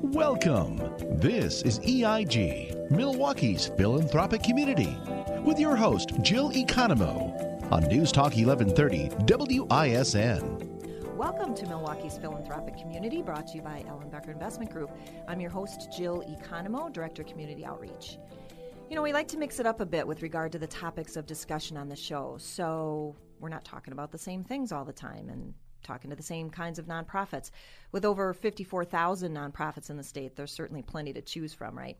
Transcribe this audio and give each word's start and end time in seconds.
Welcome. 0.00 0.78
This 1.18 1.62
is 1.62 1.80
EIG, 1.80 2.88
Milwaukee's 2.88 3.66
philanthropic 3.76 4.44
community, 4.44 4.96
with 5.44 5.58
your 5.58 5.74
host, 5.74 6.12
Jill 6.22 6.52
Economo, 6.52 7.72
on 7.72 7.82
News 7.88 8.12
Talk 8.12 8.36
1130 8.36 9.08
WISN. 9.26 11.16
Welcome 11.16 11.52
to 11.56 11.66
Milwaukee's 11.66 12.16
philanthropic 12.16 12.78
community, 12.78 13.22
brought 13.22 13.48
to 13.48 13.56
you 13.56 13.62
by 13.62 13.84
Ellenbecker 13.88 14.28
Investment 14.28 14.70
Group. 14.70 14.92
I'm 15.26 15.40
your 15.40 15.50
host, 15.50 15.88
Jill 15.90 16.22
Economo, 16.28 16.92
Director 16.92 17.22
of 17.22 17.28
Community 17.28 17.64
Outreach. 17.64 18.18
You 18.88 18.94
know, 18.94 19.02
we 19.02 19.12
like 19.12 19.26
to 19.28 19.36
mix 19.36 19.58
it 19.58 19.66
up 19.66 19.80
a 19.80 19.86
bit 19.86 20.06
with 20.06 20.22
regard 20.22 20.52
to 20.52 20.60
the 20.60 20.68
topics 20.68 21.16
of 21.16 21.26
discussion 21.26 21.76
on 21.76 21.88
the 21.88 21.96
show, 21.96 22.36
so 22.38 23.16
we're 23.40 23.48
not 23.48 23.64
talking 23.64 23.92
about 23.92 24.12
the 24.12 24.18
same 24.18 24.44
things 24.44 24.70
all 24.70 24.84
the 24.84 24.92
time 24.92 25.28
and 25.28 25.54
talking 25.88 26.10
to 26.10 26.16
the 26.16 26.22
same 26.22 26.50
kinds 26.50 26.78
of 26.78 26.86
nonprofits. 26.86 27.50
With 27.90 28.04
over 28.04 28.34
54,000 28.34 29.34
nonprofits 29.34 29.88
in 29.88 29.96
the 29.96 30.04
state, 30.04 30.36
there's 30.36 30.52
certainly 30.52 30.82
plenty 30.82 31.14
to 31.14 31.22
choose 31.22 31.54
from, 31.54 31.76
right? 31.76 31.96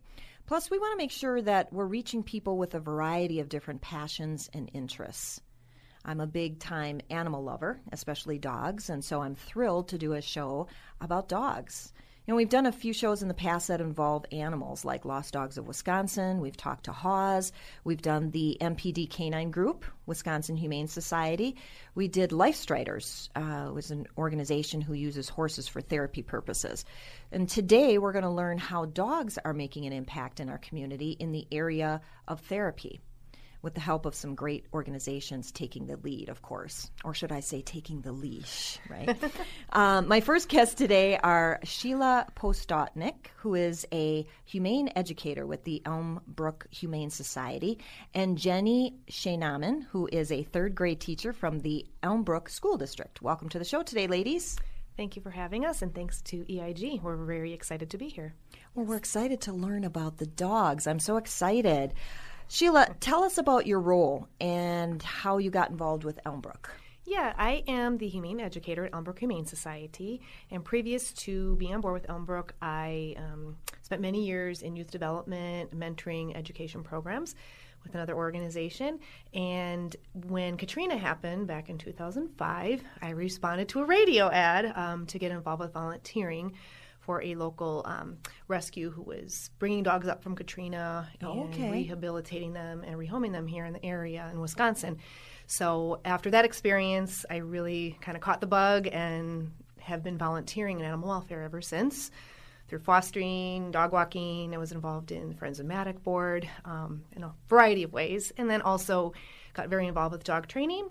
Plus, 0.47 0.71
we 0.71 0.79
want 0.79 0.93
to 0.93 1.03
make 1.03 1.11
sure 1.11 1.41
that 1.43 1.73
we're 1.73 1.87
reaching 1.87 2.23
people 2.23 2.59
with 2.59 2.75
a 2.75 2.81
variety 2.81 3.41
of 3.41 3.49
different 3.49 3.81
passions 3.81 4.51
and 4.53 4.71
interests. 4.75 5.41
I'm 6.05 6.21
a 6.21 6.27
big 6.27 6.59
time 6.59 7.01
animal 7.11 7.43
lover, 7.43 7.81
especially 7.91 8.39
dogs, 8.39 8.91
and 8.91 9.05
so 9.05 9.23
I'm 9.23 9.35
thrilled 9.35 9.89
to 9.89 9.99
do 9.99 10.13
a 10.13 10.23
show 10.23 10.69
about 11.01 11.29
dogs. 11.29 11.93
Know, 12.29 12.37
we've 12.37 12.47
done 12.47 12.67
a 12.67 12.73
few 12.73 12.93
shows 12.93 13.23
in 13.23 13.29
the 13.29 13.33
past 13.33 13.69
that 13.69 13.81
involve 13.81 14.27
animals, 14.33 14.85
like 14.85 15.07
Lost 15.07 15.33
Dogs 15.33 15.57
of 15.57 15.67
Wisconsin. 15.67 16.43
We've 16.43 16.59
talked 16.59 16.85
to 16.85 16.93
HAWS. 16.93 17.53
We've 17.85 18.03
done 18.03 18.33
the 18.33 18.59
MPD 18.61 19.09
Canine 19.09 19.51
Group, 19.51 19.87
Wisconsin 20.05 20.55
Humane 20.55 20.89
Society. 20.89 21.57
We 21.95 22.07
did 22.07 22.33
Life 22.33 22.57
Striders, 22.57 23.31
uh, 23.35 23.71
was 23.73 23.91
an 23.91 24.09
organization 24.19 24.83
who 24.83 24.93
uses 24.93 25.31
horses 25.31 25.69
for 25.69 25.81
therapy 25.81 26.21
purposes. 26.21 26.85
And 27.33 27.49
today 27.49 27.97
we're 27.97 28.13
going 28.13 28.25
to 28.25 28.31
learn 28.31 28.59
how 28.59 28.85
dogs 28.85 29.39
are 29.43 29.55
making 29.55 29.87
an 29.87 29.95
impact 29.95 30.39
in 30.39 30.51
our 30.51 30.59
community 30.59 31.13
in 31.13 31.33
the 31.33 31.49
area 31.51 32.03
of 32.27 32.41
therapy 32.41 33.01
with 33.63 33.75
the 33.75 33.81
help 33.81 34.07
of 34.07 34.15
some 34.15 34.35
great 34.35 34.67
organizations 34.73 35.51
taking 35.51 35.87
the 35.87 35.97
lead, 35.97 36.29
of 36.29 36.43
course, 36.43 36.91
or 37.05 37.15
should 37.15 37.33
I 37.33 37.41
say, 37.41 37.61
taking 37.61 38.01
the 38.03 38.13
leash, 38.13 38.79
right? 38.89 39.17
um, 39.73 40.07
my 40.07 40.21
first 40.21 40.49
guests 40.49 40.75
today 40.75 41.19
are 41.19 41.59
Sheila 41.65 42.27
Postotnik, 42.37 43.27
who 43.37 43.55
is 43.55 43.87
a 43.93 44.27
humane 44.45 44.91
educator 44.95 45.47
with 45.47 45.65
the 45.65 45.83
Elmbrook 45.85 46.73
Humane 46.73 47.11
Society, 47.11 47.79
and 48.15 48.39
Jenny 48.39 48.95
Scheunemann, 49.11 49.87
who 49.91 50.09
is 50.13 50.31
a 50.31 50.45
third 50.45 50.75
grade 50.75 51.01
teacher 51.01 51.33
from 51.33 51.61
the 51.61 51.87
Elmbrook 52.03 52.49
School 52.49 52.77
District. 52.77 53.21
Welcome 53.23 53.49
to 53.51 53.59
the 53.59 53.65
show 53.65 53.83
today, 53.83 54.07
ladies. 54.07 54.57
Thank 54.97 55.15
you 55.15 55.23
for 55.23 55.31
having 55.31 55.65
us, 55.65 55.81
and 55.83 55.95
thanks 55.95 56.21
to 56.23 56.45
EIG. 56.53 57.01
We're 57.03 57.17
very 57.17 57.53
excited 57.53 57.91
to 57.91 57.99
be 57.99 58.09
here. 58.09 58.35
Well, 58.75 58.85
we're 58.85 58.97
excited 58.97 59.41
to 59.43 59.53
learn 59.53 59.85
about 59.85 60.19
the 60.19 60.27
dogs. 60.27 60.89
I'm 60.89 60.99
so 60.99 61.17
excited. 61.17 61.95
Sheila, 62.51 62.95
tell 62.99 63.25
us 63.25 63.37
about 63.37 63.67
your 63.67 63.79
role 63.79 64.27
and 64.41 65.03
how 65.03 65.37
you 65.37 65.51
got 65.51 65.71
involved 65.71 66.03
with 66.03 66.19
Elmbrook. 66.25 66.71
Yeah, 67.05 67.35
I 67.37 67.63
am 67.69 67.99
the 67.99 68.09
humane 68.09 68.41
educator 68.41 68.87
at 68.87 68.93
Elmbrook 68.93 69.19
Humane 69.19 69.45
Society. 69.45 70.23
And 70.51 70.65
previous 70.65 71.13
to 71.13 71.57
being 71.57 71.75
on 71.75 71.83
board 71.83 71.95
with 71.95 72.07
Elmbrook, 72.07 72.51
I 72.61 73.15
um, 73.19 73.57
spent 73.83 74.01
many 74.01 74.27
years 74.27 74.63
in 74.63 74.77
youth 74.77 74.91
development, 74.91 75.79
mentoring, 75.79 76.37
education 76.37 76.83
programs 76.83 77.35
with 77.83 77.95
another 77.95 78.15
organization. 78.15 78.99
And 79.35 79.95
when 80.13 80.57
Katrina 80.57 80.97
happened 80.97 81.47
back 81.47 81.69
in 81.69 81.79
2005, 81.79 82.83
I 83.03 83.11
responded 83.11 83.69
to 83.71 83.81
a 83.81 83.85
radio 83.85 84.31
ad 84.31 84.73
um, 84.75 85.07
to 85.07 85.19
get 85.19 85.33
involved 85.33 85.61
with 85.61 85.73
volunteering 85.73 86.55
for 87.09 87.23
a 87.23 87.35
local 87.37 87.81
um, 87.87 88.19
rescue 88.49 88.91
who 88.91 89.01
was 89.01 89.49
bringing 89.59 89.83
dogs 89.83 90.07
up 90.07 90.23
from 90.23 90.37
Katrina 90.37 91.09
and 91.23 91.31
okay. 91.31 91.71
rehabilitating 91.71 92.53
them 92.53 92.85
and 92.87 92.97
rehoming 92.97 93.33
them 93.33 93.47
here 93.47 93.65
in 93.65 93.73
the 93.73 93.83
area 93.83 94.29
in 94.31 94.39
Wisconsin. 94.43 94.99
So 95.47 96.01
after 96.05 96.31
that 96.33 96.45
experience, 96.45 97.25
I 97.31 97.37
really 97.37 97.97
kind 98.03 98.15
of 98.15 98.21
caught 98.21 98.43
the 98.43 98.47
bug 98.47 98.89
and 98.93 99.53
have 99.79 100.03
been 100.03 100.19
volunteering 100.19 100.81
in 100.81 100.85
animal 100.85 101.09
welfare 101.09 101.45
ever 101.45 101.63
since. 101.63 102.11
Through 102.69 102.81
fostering, 102.81 103.71
dog 103.71 103.91
walking, 103.91 104.55
I 104.55 104.59
was 104.59 104.73
involved 104.73 105.11
in 105.11 105.33
Friends 105.33 105.61
of 105.61 105.65
MADACC 105.65 106.03
Board 106.03 106.47
um, 106.67 107.05
in 107.17 107.23
a 107.23 107.33
variety 107.49 107.85
of 107.85 107.95
ways, 107.95 108.35
and 108.37 108.51
then 108.51 108.61
also 108.61 109.15
got 109.55 109.71
very 109.71 109.87
involved 109.87 110.13
with 110.13 110.25
dog 110.25 110.47
training 110.47 110.91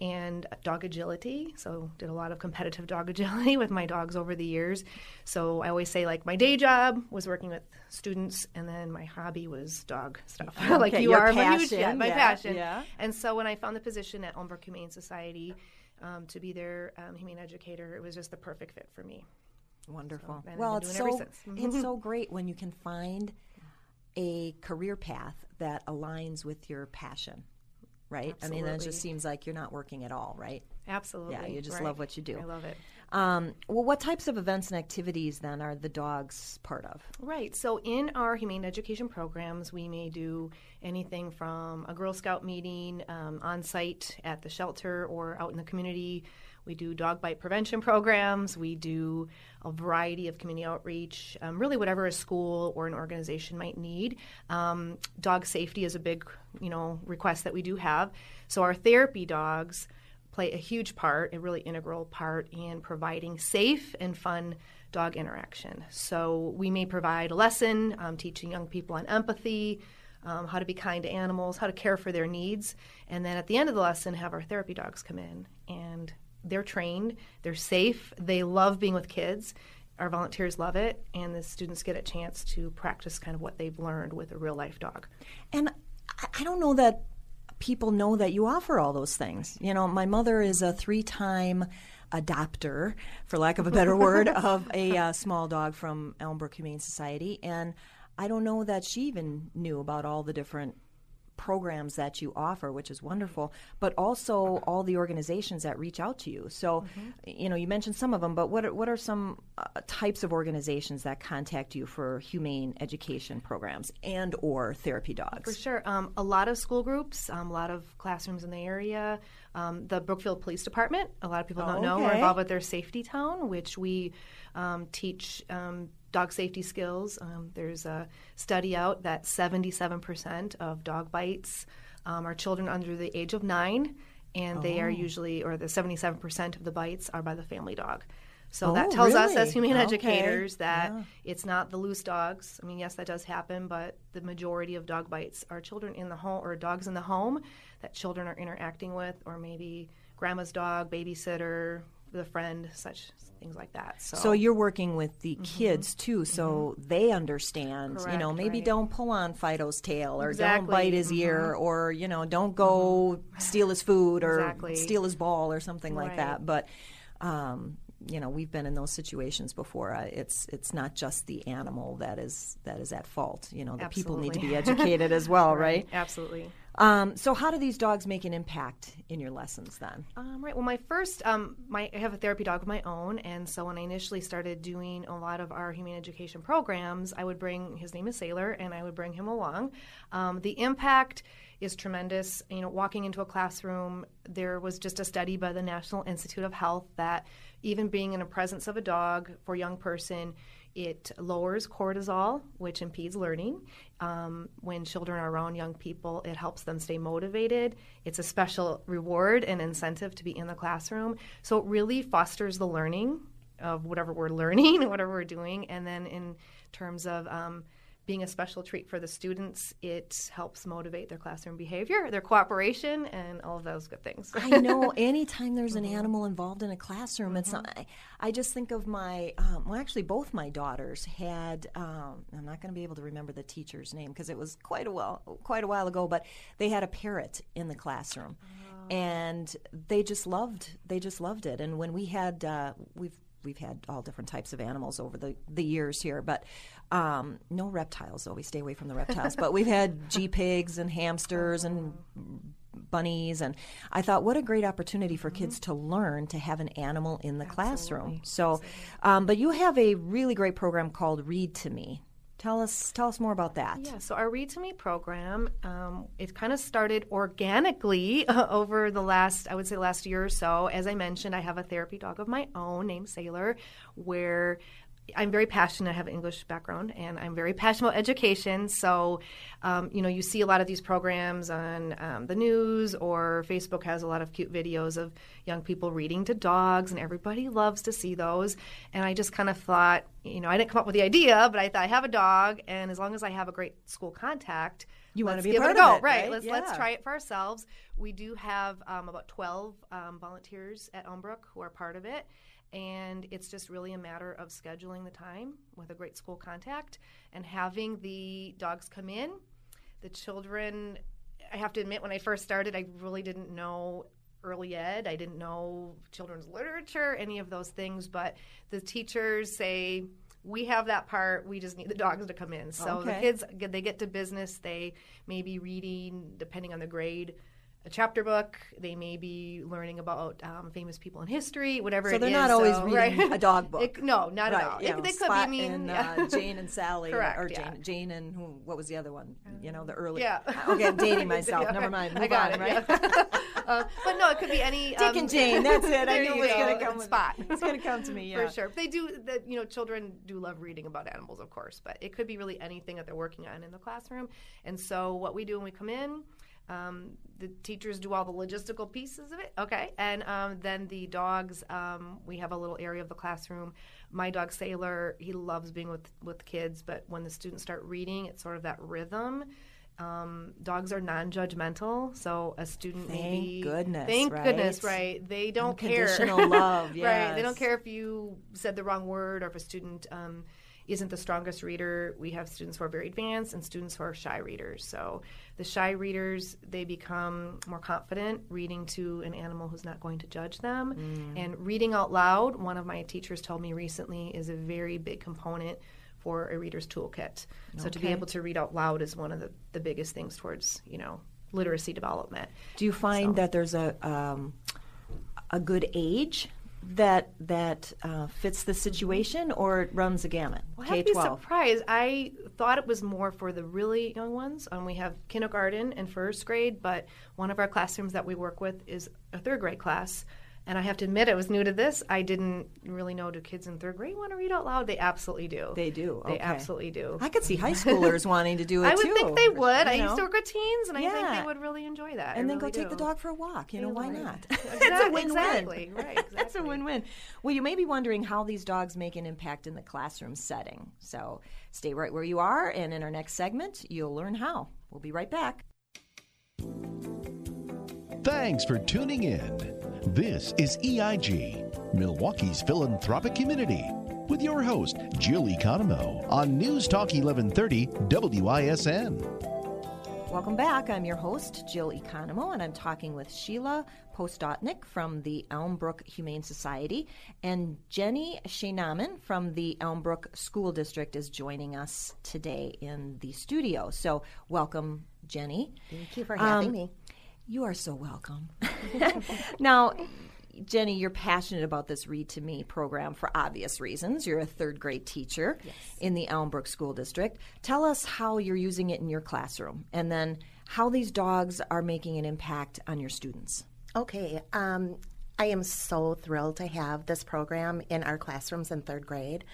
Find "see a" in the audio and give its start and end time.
280.22-280.46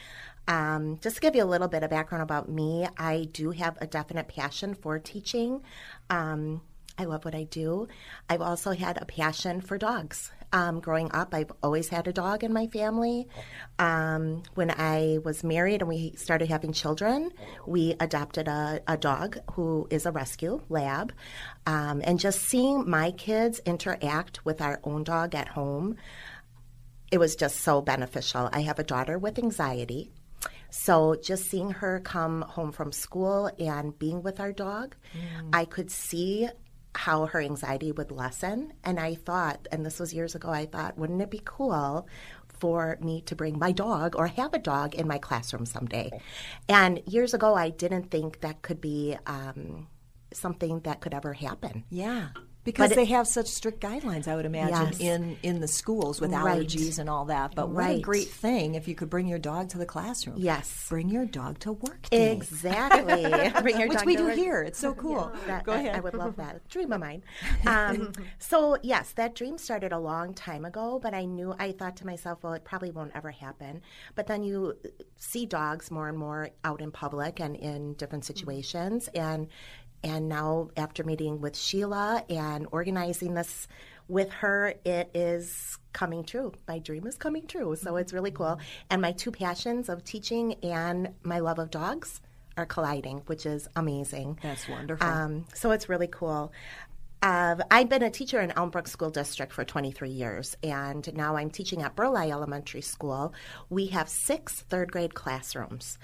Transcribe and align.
Um, 0.49 0.99
just 1.01 1.17
to 1.17 1.21
give 1.21 1.37
you 1.37 1.45
a 1.45 1.47
little 1.47 1.69
bit 1.69 1.85
of 1.85 1.91
background 1.91 2.23
about 2.23 2.49
me, 2.49 2.89
I 2.99 3.29
do 3.31 3.53
have 3.53 3.79
a 3.81 3.87
definite 3.87 4.27
passion 4.27 4.75
for 4.75 4.99
teaching. 4.99 5.63
Um, 6.11 6.61
I 6.97 7.05
love 7.05 7.25
what 7.25 7.35
I 7.35 7.45
do. 7.45 7.89
I've 8.31 8.41
also 8.41 8.71
had 8.71 9.01
a 9.01 9.05
passion 9.05 9.61
for 9.61 9.79
dogs. 9.79 10.31
Um, 10.53 10.79
growing 10.79 11.11
up, 11.11 11.35
I've 11.35 11.51
always 11.61 11.89
had 11.89 12.07
a 12.07 12.13
dog 12.13 12.45
in 12.45 12.53
my 12.53 12.69
family. 12.69 13.27
Um, 13.81 14.45
when 14.55 14.71
I 14.71 15.19
was 15.25 15.43
married 15.43 15.83
and 15.83 15.89
we 15.89 16.13
started 16.17 16.49
having 16.49 16.73
children, 16.73 17.33
we 17.67 17.97
adopted 17.99 18.47
a, 18.47 18.81
a 18.87 18.97
dog 18.97 19.39
who 19.53 19.89
is 19.91 20.07
a 20.07 20.13
rescue 20.13 20.61
lab. 20.69 21.13
Um, 21.67 22.01
and 22.05 22.21
just 22.21 22.43
seeing 22.43 22.89
my 22.89 23.11
kids 23.11 23.59
interact 23.67 24.45
with 24.45 24.63
our 24.63 24.79
own 24.85 25.03
dog 25.03 25.35
at 25.35 25.49
home, 25.49 25.97
it 27.11 27.19
was 27.19 27.35
just 27.35 27.63
so 27.63 27.83
beneficial. 27.83 28.49
I 28.53 28.61
have 28.61 28.79
a 28.79 28.85
daughter 28.85 29.19
with 29.19 29.39
anxiety. 29.41 30.13
So 30.71 31.17
just 31.21 31.47
seeing 31.47 31.71
her 31.71 32.01
come 32.01 32.43
home 32.43 32.73
from 32.73 32.93
school 32.93 33.51
and 33.59 33.97
being 33.99 34.23
with 34.23 34.39
our 34.41 34.53
dog, 34.53 34.97
I 35.53 35.65
could 35.65 35.91
see 35.91 36.49
how 36.95 37.27
her 37.27 37.41
anxiety 37.41 37.93
would 37.93 38.11
lessen. 38.11 38.73
And 38.85 38.99
I 38.99 39.15
thought, 39.15 39.67
and 39.73 39.85
this 39.85 39.99
was 39.99 40.15
years 40.15 40.35
ago, 40.35 40.51
I 40.51 40.67
thought, 40.67 40.99
wouldn't 40.99 41.23
it 41.23 41.31
be 41.31 41.43
cool 41.45 42.09
for 42.49 42.99
me 43.01 43.21
to 43.23 43.35
bring 43.35 43.59
my 43.59 43.73
dog 43.73 44.17
or 44.17 44.29
have 44.29 44.55
a 44.55 44.59
dog 44.59 44.95
in 44.95 45.09
my 45.09 45.19
classroom 45.19 45.67
someday? 45.67 46.11
And 46.69 47.03
years 47.07 47.35
ago, 47.35 47.55
I 47.55 47.71
didn't 47.71 48.11
think 48.11 48.41
that 48.41 48.63
could 48.63 48.81
be 48.81 49.17
um, 49.27 49.89
something 50.33 50.81
that 50.81 51.01
could 51.01 51.15
ever 51.15 51.33
happen. 51.33 51.85
Yeah. 51.91 52.29
Because 52.65 52.91
it- 52.93 52.97
they 52.97 53.05
have 53.07 53.27
such 53.29 53.47
strict 53.47 53.81
guidelines, 53.81 54.27
I 54.27 54.37
would 54.37 54.47
imagine, 54.47 54.87
Yes. 54.93 55.01
in, 55.01 55.37
in 55.43 55.61
the 55.61 55.69
schools 55.69 56.21
with 56.21 56.33
Right. 56.33 56.61
allergies 56.67 56.99
and 56.99 57.09
all 57.11 57.27
that. 57.27 57.55
But 57.55 57.69
what 57.71 57.91
a 57.91 58.01
great 58.01 58.29
thing 58.29 58.75
if 58.75 58.89
you 58.89 58.95
could 58.95 59.11
bring 59.11 59.27
your 59.29 59.39
dog 59.39 59.69
to 59.71 59.79
the 59.79 59.87
classroom. 59.87 60.37
Yes. 60.39 60.87
Bring 60.89 61.09
your 61.11 61.27
dog 61.27 61.59
to 61.61 61.73
work 61.73 62.09
day. 62.11 62.33
Exactly. 62.33 63.27
Bring 63.63 63.79
your 63.79 63.89
Which 63.89 63.99
dog 63.99 64.07
we 64.07 64.17
to 64.17 64.23
do 64.23 64.27
work. 64.29 64.35
here. 64.37 64.63
It's 64.63 64.79
so 64.79 64.95
cool. 65.05 65.31
That, 65.47 65.65
Go 65.65 65.73
I- 65.73 65.77
ahead. 65.77 65.97
I 65.97 66.01
would 66.01 66.15
love 66.15 66.37
that. 66.37 66.67
Dream 66.69 66.93
of 66.93 67.01
mine. 67.01 67.23
Um, 67.67 68.13
so, 68.39 68.77
yes, 68.83 69.13
that 69.13 69.35
dream 69.35 69.59
started 69.59 69.93
a 69.93 69.99
long 69.99 70.35
time 70.35 70.65
ago, 70.65 70.99
but 71.03 71.15
I 71.15 71.25
knew, 71.25 71.55
I 71.59 71.73
thought 71.73 71.97
to 71.99 72.07
myself, 72.07 72.43
well, 72.43 72.55
it 72.55 72.65
probably 72.65 72.91
won't 72.91 73.13
ever 73.15 73.31
happen. 73.31 73.83
But 74.15 74.27
then 74.27 74.43
you 74.43 74.77
see 75.17 75.47
dogs 75.47 75.91
more 75.91 76.09
and 76.09 76.19
more 76.19 76.51
out 76.65 76.81
in 76.81 76.91
public 76.91 77.41
and 77.41 77.57
in 77.57 77.95
different 77.95 78.25
situations. 78.25 79.09
And 79.15 79.49
and 80.05 80.29
now, 80.29 80.69
after 80.77 81.03
meeting 81.03 81.41
with 81.41 81.57
Sheila 81.57 82.23
and 82.29 82.67
organizing 82.71 83.33
this 83.33 83.67
with 84.07 84.31
her, 84.35 84.75
it 84.85 85.11
is 85.15 85.79
coming 85.95 86.25
true. 86.25 86.53
My 86.69 86.79
dream 86.79 87.07
is 87.07 87.17
coming 87.17 87.47
true. 87.47 87.75
So 87.75 87.97
it's 87.97 88.13
really 88.13 88.31
cool. 88.31 88.59
And 88.91 89.01
my 89.01 89.13
two 89.13 89.31
passions 89.31 89.89
of 89.89 90.05
teaching 90.05 90.57
and 90.63 91.15
my 91.23 91.39
love 91.39 91.59
of 91.59 91.71
dogs 91.71 92.21
are 92.59 92.67
colliding, 92.67 93.23
which 93.27 93.47
is 93.47 93.67
amazing. 93.77 94.39
That's 94.43 94.69
wonderful. 94.69 95.09
Um, 95.09 95.47
so 95.55 95.71
it's 95.71 95.89
really 95.89 96.09
cool. 96.09 96.53
Uh, 97.25 97.57
I've 97.71 97.89
been 97.89 98.03
a 98.03 98.11
teacher 98.11 98.39
in 98.43 98.51
Elmbrook 98.51 98.87
School 98.87 99.09
District 99.09 99.51
for 99.51 99.65
23 99.65 100.11
years, 100.11 100.59
and 100.63 101.09
now 101.15 101.37
I'm 101.37 101.49
teaching 101.49 101.81
at 101.81 101.97
Burleigh 101.97 102.31
Elementary 102.31 102.83
School. 102.83 103.33
We 103.71 103.87
have 103.87 104.11
six 104.11 104.61
third 104.61 104.93
grade 104.93 105.15
classrooms. 105.15 105.97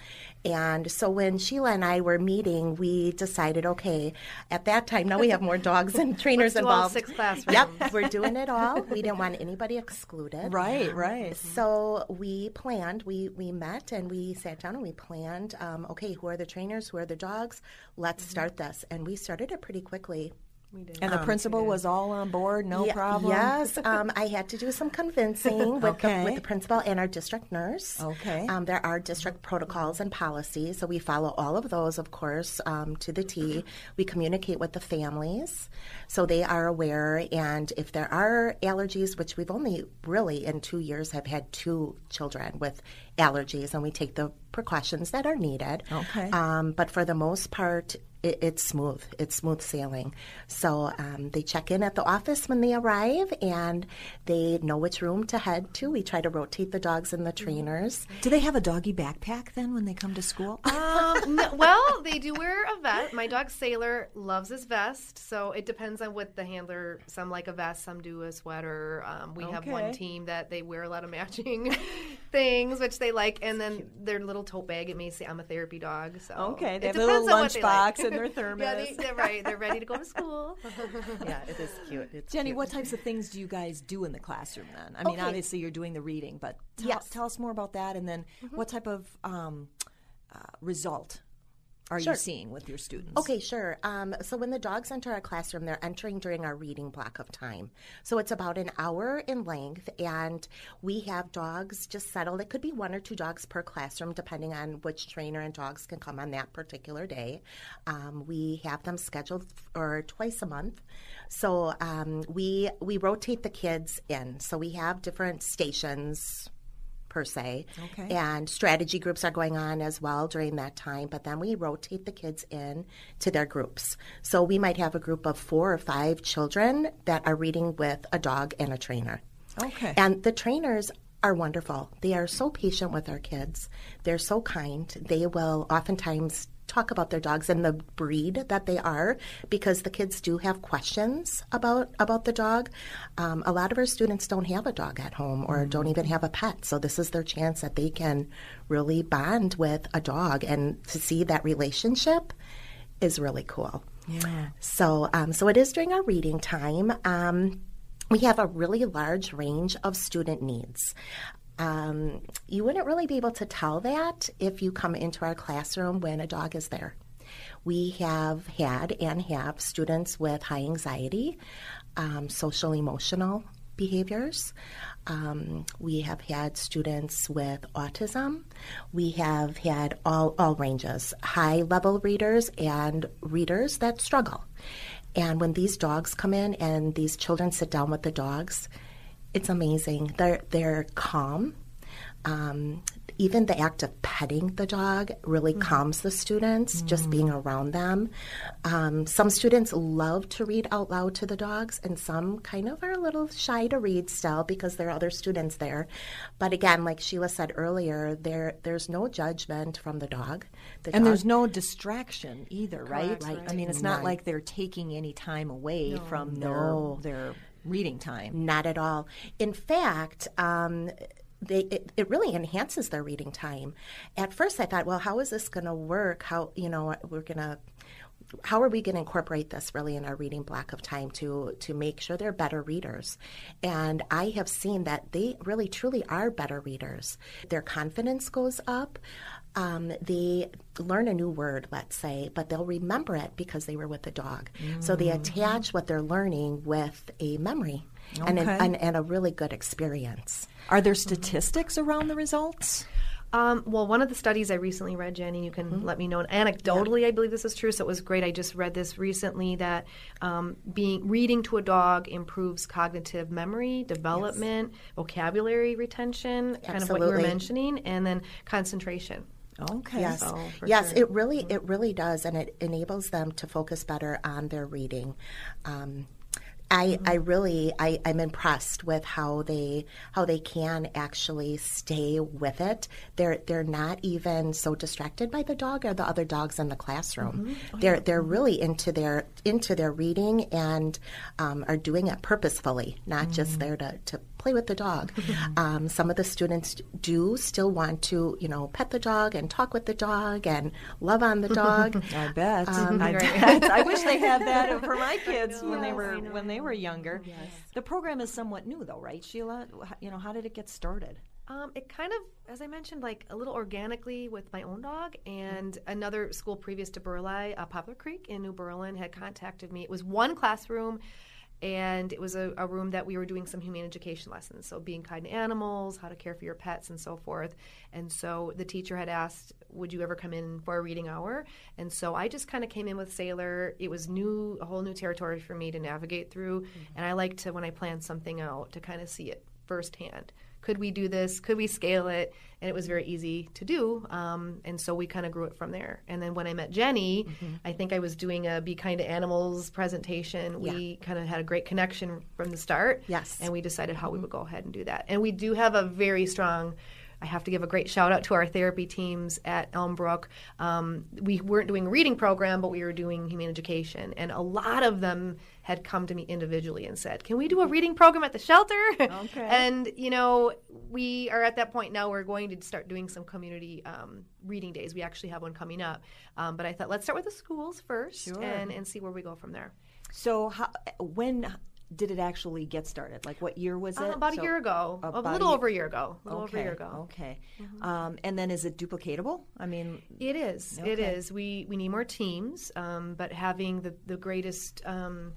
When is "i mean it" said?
389.58-390.36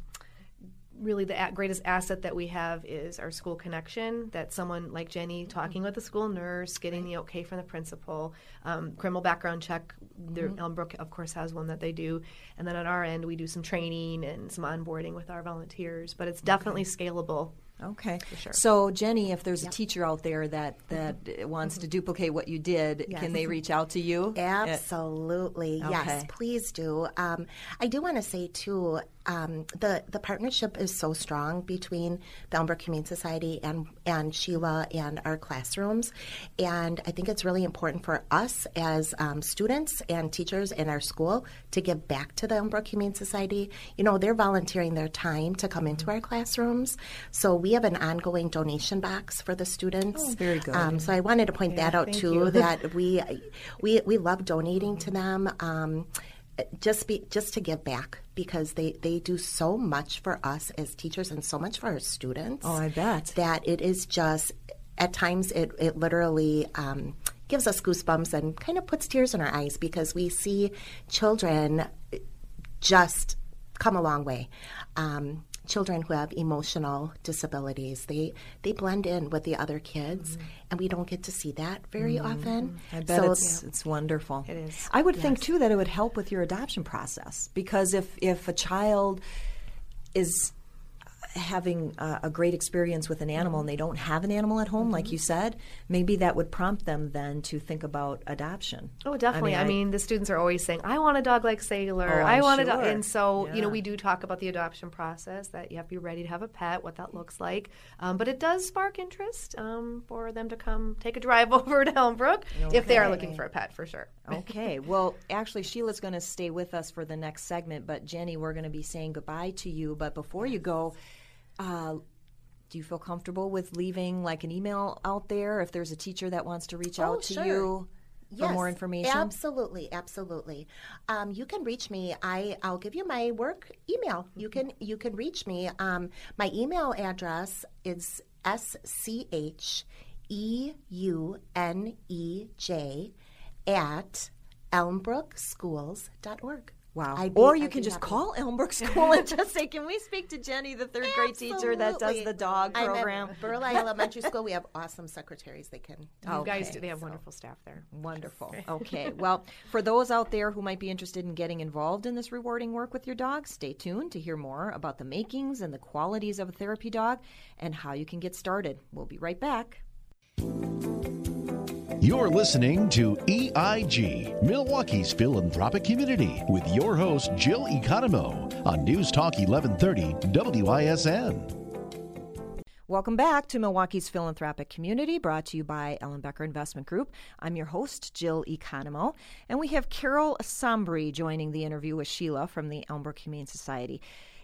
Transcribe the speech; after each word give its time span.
really 1.03 1.25
the 1.25 1.35
greatest 1.53 1.81
asset 1.85 2.21
that 2.21 2.35
we 2.35 2.47
have 2.47 2.83
is 2.85 3.19
our 3.19 3.31
school 3.31 3.55
connection 3.55 4.29
that 4.31 4.53
someone 4.53 4.91
like 4.91 5.09
jenny 5.09 5.43
mm-hmm. 5.43 5.49
talking 5.49 5.83
with 5.83 5.93
the 5.93 6.01
school 6.01 6.29
nurse 6.29 6.77
getting 6.77 7.05
the 7.05 7.17
okay 7.17 7.43
from 7.43 7.57
the 7.57 7.63
principal 7.63 8.33
um, 8.63 8.93
criminal 8.93 9.21
background 9.21 9.61
check 9.61 9.93
mm-hmm. 10.21 10.55
elmbrook 10.55 10.95
of 10.95 11.09
course 11.09 11.33
has 11.33 11.53
one 11.53 11.67
that 11.67 11.79
they 11.79 11.91
do 11.91 12.21
and 12.57 12.67
then 12.67 12.75
on 12.75 12.87
our 12.87 13.03
end 13.03 13.25
we 13.25 13.35
do 13.35 13.47
some 13.47 13.61
training 13.61 14.23
and 14.23 14.51
some 14.51 14.63
onboarding 14.63 15.13
with 15.13 15.29
our 15.29 15.43
volunteers 15.43 16.13
but 16.13 16.27
it's 16.27 16.41
definitely 16.41 16.81
okay. 16.81 17.05
scalable 17.09 17.51
Okay. 17.81 18.19
Sure. 18.37 18.53
So, 18.53 18.91
Jenny, 18.91 19.31
if 19.31 19.43
there's 19.43 19.63
yep. 19.63 19.71
a 19.71 19.75
teacher 19.75 20.05
out 20.05 20.23
there 20.23 20.47
that 20.47 20.77
that 20.89 21.23
mm-hmm. 21.23 21.49
wants 21.49 21.75
mm-hmm. 21.75 21.81
to 21.81 21.87
duplicate 21.87 22.33
what 22.33 22.47
you 22.47 22.59
did, 22.59 23.05
yes. 23.09 23.19
can 23.19 23.33
they 23.33 23.47
reach 23.47 23.69
out 23.69 23.91
to 23.91 23.99
you? 23.99 24.33
Absolutely. 24.37 25.77
Yes, 25.89 26.23
please 26.29 26.71
do. 26.71 27.07
Um, 27.17 27.47
I 27.79 27.87
do 27.87 28.01
want 28.01 28.15
to 28.17 28.21
say 28.21 28.47
too 28.47 29.01
um, 29.25 29.65
the 29.79 30.03
the 30.09 30.19
partnership 30.19 30.77
is 30.77 30.95
so 30.95 31.13
strong 31.13 31.61
between 31.61 32.19
the 32.49 32.57
Elmbrook 32.57 32.81
Humane 32.81 33.05
Society 33.05 33.59
and 33.63 33.87
and 34.05 34.33
Sheila 34.33 34.87
and 34.93 35.21
our 35.25 35.37
classrooms, 35.37 36.11
and 36.59 36.99
I 37.05 37.11
think 37.11 37.29
it's 37.29 37.45
really 37.45 37.63
important 37.63 38.03
for 38.03 38.23
us 38.31 38.67
as 38.75 39.13
um, 39.19 39.41
students 39.41 40.01
and 40.09 40.31
teachers 40.31 40.71
in 40.71 40.89
our 40.89 40.99
school 40.99 41.45
to 41.71 41.81
give 41.81 42.07
back 42.07 42.35
to 42.35 42.47
the 42.47 42.55
Elmbrook 42.55 42.87
Humane 42.87 43.13
Society. 43.15 43.69
You 43.97 44.03
know, 44.03 44.17
they're 44.17 44.33
volunteering 44.33 44.93
their 44.93 45.07
time 45.07 45.55
to 45.55 45.67
come 45.67 45.87
into 45.87 46.09
our 46.09 46.21
classrooms, 46.21 46.97
so 47.31 47.55
we 47.55 47.73
have 47.73 47.83
an 47.85 47.95
ongoing 47.95 48.49
donation 48.49 48.99
box 48.99 49.41
for 49.41 49.55
the 49.55 49.65
students. 49.65 50.23
Oh, 50.25 50.35
very 50.37 50.59
good. 50.59 50.75
Um, 50.75 50.99
so 50.99 51.13
I 51.13 51.21
wanted 51.21 51.47
to 51.47 51.53
point 51.53 51.73
Yeah, 51.77 51.89
that 51.89 51.95
out 51.95 52.13
too. 52.13 52.51
That 52.53 52.93
we 52.93 53.21
we 53.81 54.01
we 54.05 54.17
love 54.17 54.45
donating 54.45 54.97
to 54.97 55.11
them. 55.11 55.49
Just 56.79 57.07
be 57.07 57.25
just 57.29 57.53
to 57.55 57.61
give 57.61 57.83
back 57.83 58.19
because 58.35 58.73
they 58.73 58.95
they 59.01 59.19
do 59.19 59.37
so 59.37 59.77
much 59.77 60.19
for 60.19 60.39
us 60.43 60.69
as 60.77 60.93
teachers 60.93 61.31
and 61.31 61.43
so 61.43 61.57
much 61.57 61.79
for 61.79 61.87
our 61.87 61.99
students. 61.99 62.65
Oh, 62.65 62.73
I 62.73 62.89
bet. 62.89 63.33
that 63.35 63.67
it 63.67 63.81
is 63.81 64.05
just 64.05 64.51
at 64.97 65.13
times 65.13 65.51
it 65.51 65.71
it 65.79 65.97
literally. 65.97 66.67
Um, 66.75 67.15
gives 67.49 67.67
us 67.67 67.81
goosebumps 67.81 68.33
and 68.33 68.55
kind 68.59 68.79
of 68.79 68.87
puts 68.87 69.07
tears 69.07 69.35
in 69.35 69.41
our 69.41 69.53
eyes 69.53 69.77
because 69.77 70.15
we 70.15 70.27
see 70.27 70.71
children 71.07 71.85
just 72.81 73.37
come 73.77 73.95
a 73.95 74.01
long 74.01 74.23
way. 74.23 74.49
Um, 74.95 75.43
children 75.67 76.01
who 76.01 76.13
have 76.13 76.33
emotional 76.33 77.13
disabilities, 77.23 78.05
they 78.05 78.33
they 78.61 78.71
blend 78.71 79.05
in 79.05 79.29
with 79.29 79.43
the 79.43 79.55
other 79.55 79.79
kids, 79.79 80.37
mm-hmm. 80.37 80.47
and 80.71 80.79
we 80.79 80.87
don't 80.87 81.07
get 81.07 81.23
to 81.23 81.31
see 81.31 81.51
that 81.53 81.85
very 81.91 82.15
mm-hmm. 82.15 82.31
often. 82.31 82.79
I 82.91 83.01
bet 83.01 83.21
So- 83.21 83.31
it's 83.31 83.63
it's 83.63 83.85
wonderful. 83.85 84.45
It 84.47 84.57
is. 84.57 84.89
I 84.91 85.01
would 85.01 85.15
think 85.15 85.39
too 85.39 85.59
that 85.59 85.71
it 85.71 85.75
would 85.75 85.87
help 85.87 86.15
with 86.15 86.31
your 86.31 86.41
adoption 86.41 86.83
process 86.83 87.49
because 87.53 87.93
if 87.93 88.17
if 88.21 88.47
a 88.47 88.53
child 88.53 89.21
is 90.13 90.51
having 91.29 91.93
a, 91.97 92.21
a 92.23 92.29
great 92.29 92.53
experience 92.53 93.09
with 93.09 93.21
an 93.21 93.29
animal 93.29 93.59
and 93.59 93.67
they 93.69 93.75
don't 93.75 93.97
have 93.97 94.23
an 94.23 94.31
animal 94.31 94.59
at 94.59 94.67
home, 94.67 94.91
like 94.91 95.11
you 95.11 95.17
said, 95.17 95.55
maybe 95.89 96.15
that 96.17 96.35
would 96.35 96.51
prompt 96.51 96.85
them 96.85 97.11
then 97.11 97.41
to 97.43 97.59
think 97.59 97.83
about 97.83 98.21
adoption. 98.27 98.89
Oh, 99.05 99.17
definitely. 99.17 99.55
I 99.55 99.63
mean, 99.63 99.87
I- 99.89 99.91
the 99.91 99.99
students 99.99 100.29
are 100.29 100.37
always 100.37 100.63
saying, 100.63 100.81
"I 100.83 100.99
want 100.99 101.17
a 101.17 101.21
dog 101.21 101.43
like 101.43 101.61
Sailor. 101.61 102.21
Oh, 102.21 102.25
I 102.25 102.41
want 102.41 102.61
a 102.61 102.65
dog." 102.65 102.85
And 102.85 103.03
so, 103.03 103.49
you 103.53 103.61
know, 103.61 103.69
we 103.69 103.81
do 103.81 103.95
talk 103.97 104.23
about 104.23 104.39
the 104.39 104.47
adoption 104.49 104.89
process 104.89 105.47
that 105.49 105.71
you 105.71 105.77
have 105.77 105.85
to 105.87 105.89
be 105.89 105.97
ready 105.97 106.23
to 106.23 106.29
have 106.29 106.41
a 106.41 106.47
pet, 106.47 106.83
what 106.83 106.95
that 106.95 107.13
looks 107.13 107.39
like. 107.39 107.69
Um, 107.99 108.17
but 108.17 108.27
it 108.27 108.39
does 108.39 108.65
spark 108.65 108.99
interest 108.99 109.55
um, 109.57 110.03
for 110.07 110.31
them 110.31 110.49
to 110.49 110.55
come 110.55 110.95
take 110.99 111.17
a 111.17 111.19
drive 111.19 111.51
over 111.59 111.83
to 111.85 111.91
Elmbrook 111.91 112.43
if 112.73 112.87
they 112.87 112.97
are 112.97 113.09
looking 113.09 113.35
for 113.35 113.43
a 113.45 113.49
pet, 113.49 113.73
for 113.73 113.85
sure. 113.85 114.07
Okay. 114.31 114.79
Well, 114.79 115.15
actually, 115.29 115.63
Sheila's 115.63 115.99
going 115.99 116.13
to 116.13 116.21
stay 116.21 116.49
with 116.49 116.73
us 116.73 116.91
for 116.91 117.03
the 117.03 117.17
next 117.17 117.43
segment, 117.43 117.85
but 117.85 118.05
Jenny, 118.05 118.37
we're 118.37 118.53
going 118.53 118.63
to 118.63 118.69
be 118.69 118.81
saying 118.83 119.13
goodbye 119.13 119.51
to 119.57 119.69
you. 119.69 119.95
But 119.95 120.13
before 120.13 120.45
you 120.45 120.59
go, 120.59 120.95
uh, 121.59 121.95
do 122.69 122.77
you 122.77 122.83
feel 122.83 122.99
comfortable 122.99 123.49
with 123.51 123.75
leaving 123.75 124.23
like 124.23 124.43
an 124.43 124.51
email 124.51 124.99
out 125.03 125.27
there 125.29 125.61
if 125.61 125.71
there's 125.71 125.91
a 125.91 125.95
teacher 125.95 126.29
that 126.29 126.45
wants 126.45 126.67
to 126.67 126.77
reach 126.77 126.99
Oh, 126.99 127.03
out 127.03 127.23
to 127.23 127.33
sure. 127.33 127.45
you 127.45 127.87
for 128.37 128.49
more 128.49 128.67
information? 128.69 129.11
Absolutely, 129.15 129.91
absolutely. 129.91 130.67
Um, 131.07 131.31
you 131.31 131.45
can 131.45 131.63
reach 131.63 131.91
me. 131.91 132.15
I 132.23 132.57
I'll 132.63 132.79
give 132.79 132.95
you 132.95 133.05
my 133.05 133.31
work 133.31 133.69
email. 133.89 134.27
You 134.35 134.49
can 134.49 134.71
you 134.79 134.97
can 134.97 135.15
reach 135.15 135.45
me. 135.45 135.69
Um, 135.79 136.09
my 136.37 136.49
email 136.53 136.95
address 136.97 137.65
is 137.83 138.21
s 138.45 138.75
c 138.85 139.27
h 139.31 139.85
e 140.29 140.73
u 140.89 141.37
n 141.55 141.95
e 142.07 142.47
j 142.57 143.11
at 143.67 144.29
elmbrookschools.org. 144.71 146.71
Wow. 146.95 147.27
Or 147.33 147.55
you 147.55 147.69
can 147.69 147.81
just 147.81 147.95
happy. 147.95 148.05
call 148.05 148.35
Elmbrook 148.37 148.71
School 148.71 149.13
and 149.13 149.27
just 149.27 149.51
say, 149.51 149.65
can 149.65 149.87
we 149.87 149.97
speak 149.97 150.29
to 150.29 150.37
Jenny, 150.37 150.75
the 150.75 150.85
third 150.87 151.07
grade 151.15 151.33
teacher 151.33 151.75
that 151.75 151.97
does 151.97 152.23
the 152.23 152.33
dog 152.33 152.73
I'm 152.75 152.85
program? 152.85 153.29
at 153.31 153.41
Burleigh 153.41 153.73
Elementary 153.73 154.21
School. 154.21 154.43
We 154.43 154.51
have 154.51 154.67
awesome 154.75 155.07
secretaries. 155.07 155.69
They 155.69 155.79
can. 155.79 156.07
You 156.23 156.43
guys 156.45 156.65
Okay, 156.67 156.73
do. 156.73 156.79
They 156.81 156.89
have 156.89 157.01
wonderful 157.01 157.31
staff 157.31 157.57
there. 157.65 157.83
Wonderful. 157.91 158.53
Okay. 158.69 159.09
Well, 159.17 159.43
for 159.71 159.81
those 159.81 160.11
out 160.11 160.29
there 160.29 160.51
who 160.51 160.61
might 160.61 160.79
be 160.79 160.91
interested 160.91 161.25
in 161.25 161.33
getting 161.33 161.61
involved 161.61 162.05
in 162.05 162.13
this 162.13 162.31
rewarding 162.31 162.73
work 162.73 162.93
with 162.93 163.07
your 163.07 163.15
dog, 163.15 163.47
stay 163.47 163.73
tuned 163.73 164.11
to 164.11 164.19
hear 164.19 164.37
more 164.37 164.69
about 164.69 164.99
the 164.99 165.05
makings 165.05 165.61
and 165.61 165.73
the 165.73 165.79
qualities 165.79 166.37
of 166.37 166.49
a 166.49 166.51
therapy 166.51 166.91
dog 166.91 167.17
and 167.57 167.73
how 167.73 167.93
you 167.93 168.05
can 168.05 168.19
get 168.19 168.35
started. 168.35 168.77
We'll 168.91 169.07
be 169.07 169.17
right 169.17 169.39
back. 169.39 169.81
You're 172.03 172.27
listening 172.27 172.89
to 172.89 173.15
EIG, 173.29 174.43
Milwaukee's 174.43 175.13
philanthropic 175.13 175.85
community, 175.85 176.43
with 176.49 176.67
your 176.67 176.97
host, 176.97 177.31
Jill 177.37 177.65
Economo, 177.67 178.53
on 178.65 178.83
News 178.83 179.09
Talk 179.09 179.37
1130 179.39 180.61
WISN. 180.63 181.63
Welcome 182.89 183.15
back 183.15 183.47
to 183.47 183.57
Milwaukee's 183.57 184.09
Philanthropic 184.09 184.69
Community, 184.69 185.17
brought 185.17 185.45
to 185.45 185.57
you 185.57 185.63
by 185.63 185.97
Ellenbecker 186.01 186.43
Investment 186.43 186.85
Group. 186.87 187.09
I'm 187.39 187.55
your 187.55 187.67
host, 187.67 188.13
Jill 188.13 188.43
Economo, 188.49 189.15
and 189.47 189.57
we 189.57 189.69
have 189.69 189.87
Carol 189.87 190.35
Sombri 190.41 191.09
joining 191.13 191.53
the 191.53 191.63
interview 191.63 191.95
with 191.95 192.09
Sheila 192.09 192.47
from 192.47 192.67
the 192.67 192.83
Elmbrook 192.89 193.19
Humane 193.19 193.47
Society. 193.47 194.01